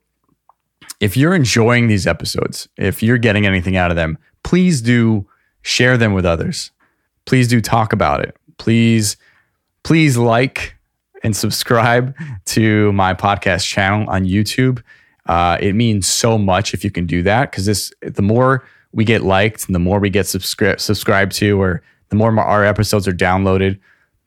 if 1.01 1.17
you're 1.17 1.35
enjoying 1.35 1.89
these 1.89 2.07
episodes, 2.07 2.69
if 2.77 3.03
you're 3.03 3.19
getting 3.19 3.47
anything 3.47 3.77
out 3.77 3.91
of 3.91 3.97
them, 3.97 4.19
please 4.43 4.81
do 4.81 5.27
share 5.63 5.97
them 5.97 6.15
with 6.15 6.25
others. 6.25 6.71
Please 7.25 7.49
do 7.49 7.61
talk 7.61 7.93
about 7.93 8.21
it. 8.21 8.37
Please, 8.59 9.17
please 9.83 10.17
like 10.17 10.77
and 11.23 11.37
subscribe 11.37 12.15
to 12.47 12.93
my 12.93 13.13
podcast 13.13 13.67
channel 13.67 14.09
on 14.09 14.25
YouTube. 14.25 14.83
Uh, 15.27 15.59
it 15.61 15.75
means 15.75 16.07
so 16.07 16.39
much 16.39 16.73
if 16.73 16.85
you 16.85 16.91
can 16.91 17.05
do 17.05 17.23
that 17.23 17.51
because 17.51 17.67
this 17.67 17.93
the 18.01 18.23
more 18.23 18.65
we 18.93 19.05
get 19.05 19.23
liked 19.23 19.67
and 19.67 19.75
the 19.75 19.81
more 19.81 19.99
we 19.99 20.09
get 20.09 20.27
subscri- 20.27 20.79
subscribed 20.81 21.33
to 21.33 21.61
or 21.61 21.83
the 22.11 22.17
more 22.17 22.39
our 22.39 22.65
episodes 22.65 23.09
are 23.09 23.13
downloaded, 23.13 23.79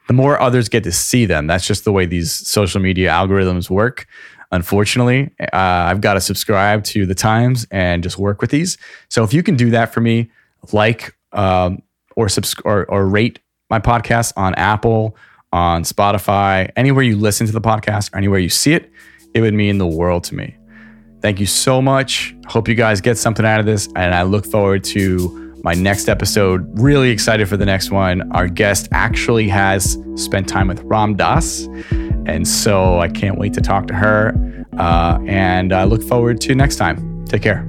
the 0.08 0.14
more 0.14 0.40
others 0.42 0.68
get 0.68 0.84
to 0.84 0.92
see 0.92 1.26
them. 1.26 1.48
That's 1.48 1.66
just 1.66 1.86
the 1.86 1.94
way 1.94 2.06
these 2.06 2.32
social 2.32 2.82
media 2.82 3.10
algorithms 3.10 3.70
work. 3.70 4.08
Unfortunately, 4.52 5.30
uh, 5.40 5.48
I've 5.54 6.02
got 6.02 6.16
to 6.16 6.22
subscribe 6.22 6.84
to 6.86 7.06
the 7.06 7.16
Times 7.16 7.68
and 7.70 8.02
just 8.02 8.18
work 8.18 8.42
with 8.42 8.50
these. 8.50 8.78
So 9.10 9.24
if 9.24 9.34
you 9.34 9.44
can 9.44 9.56
do 9.56 9.70
that 9.72 9.94
for 9.94 10.02
me, 10.02 10.32
like 10.72 11.16
um, 11.34 11.82
or, 12.16 12.30
subs- 12.30 12.56
or, 12.66 12.86
or 12.86 13.06
rate 13.06 13.40
my 13.70 13.80
podcast 13.80 14.34
on 14.36 14.56
Apple, 14.56 15.16
on 15.54 15.84
Spotify, 15.84 16.72
anywhere 16.76 17.04
you 17.04 17.16
listen 17.16 17.46
to 17.48 17.54
the 17.54 17.62
podcast, 17.62 18.14
or 18.14 18.18
anywhere 18.18 18.40
you 18.40 18.50
see 18.50 18.74
it, 18.74 18.92
it 19.34 19.42
would 19.42 19.54
mean 19.54 19.78
the 19.78 19.88
world 19.88 20.24
to 20.26 20.36
me. 20.36 20.56
Thank 21.22 21.40
you 21.40 21.46
so 21.46 21.82
much. 21.82 22.36
Hope 22.48 22.68
you 22.68 22.76
guys 22.76 23.02
get 23.02 23.18
something 23.18 23.46
out 23.46 23.60
of 23.60 23.66
this, 23.66 23.88
and 23.96 24.16
I 24.16 24.24
look 24.24 24.46
forward 24.46 24.84
to 24.86 25.49
my 25.64 25.74
next 25.74 26.10
episode. 26.10 26.68
Really 26.80 27.10
excited 27.10 27.48
for 27.50 27.58
the 27.58 27.66
next 27.66 27.92
one. 27.92 28.32
Our 28.32 28.48
guest 28.48 28.88
actually 28.92 29.48
has 29.50 29.98
spent 30.16 30.48
time 30.48 30.68
with 30.68 30.82
Ram 30.84 31.16
Dass 31.16 31.68
and 32.30 32.48
so 32.48 33.00
I 33.00 33.10
can't 33.10 33.38
wait 33.38 33.54
to 33.54 33.62
talk 33.62 33.88
to 33.88 33.94
her. 33.94 34.66
Uh, 34.78 35.20
and 35.28 35.74
I 35.74 35.84
look 35.84 36.04
forward 36.04 36.40
to 36.42 36.56
next 36.56 36.78
time. 36.78 37.26
Take 37.26 37.42
care. 37.42 37.68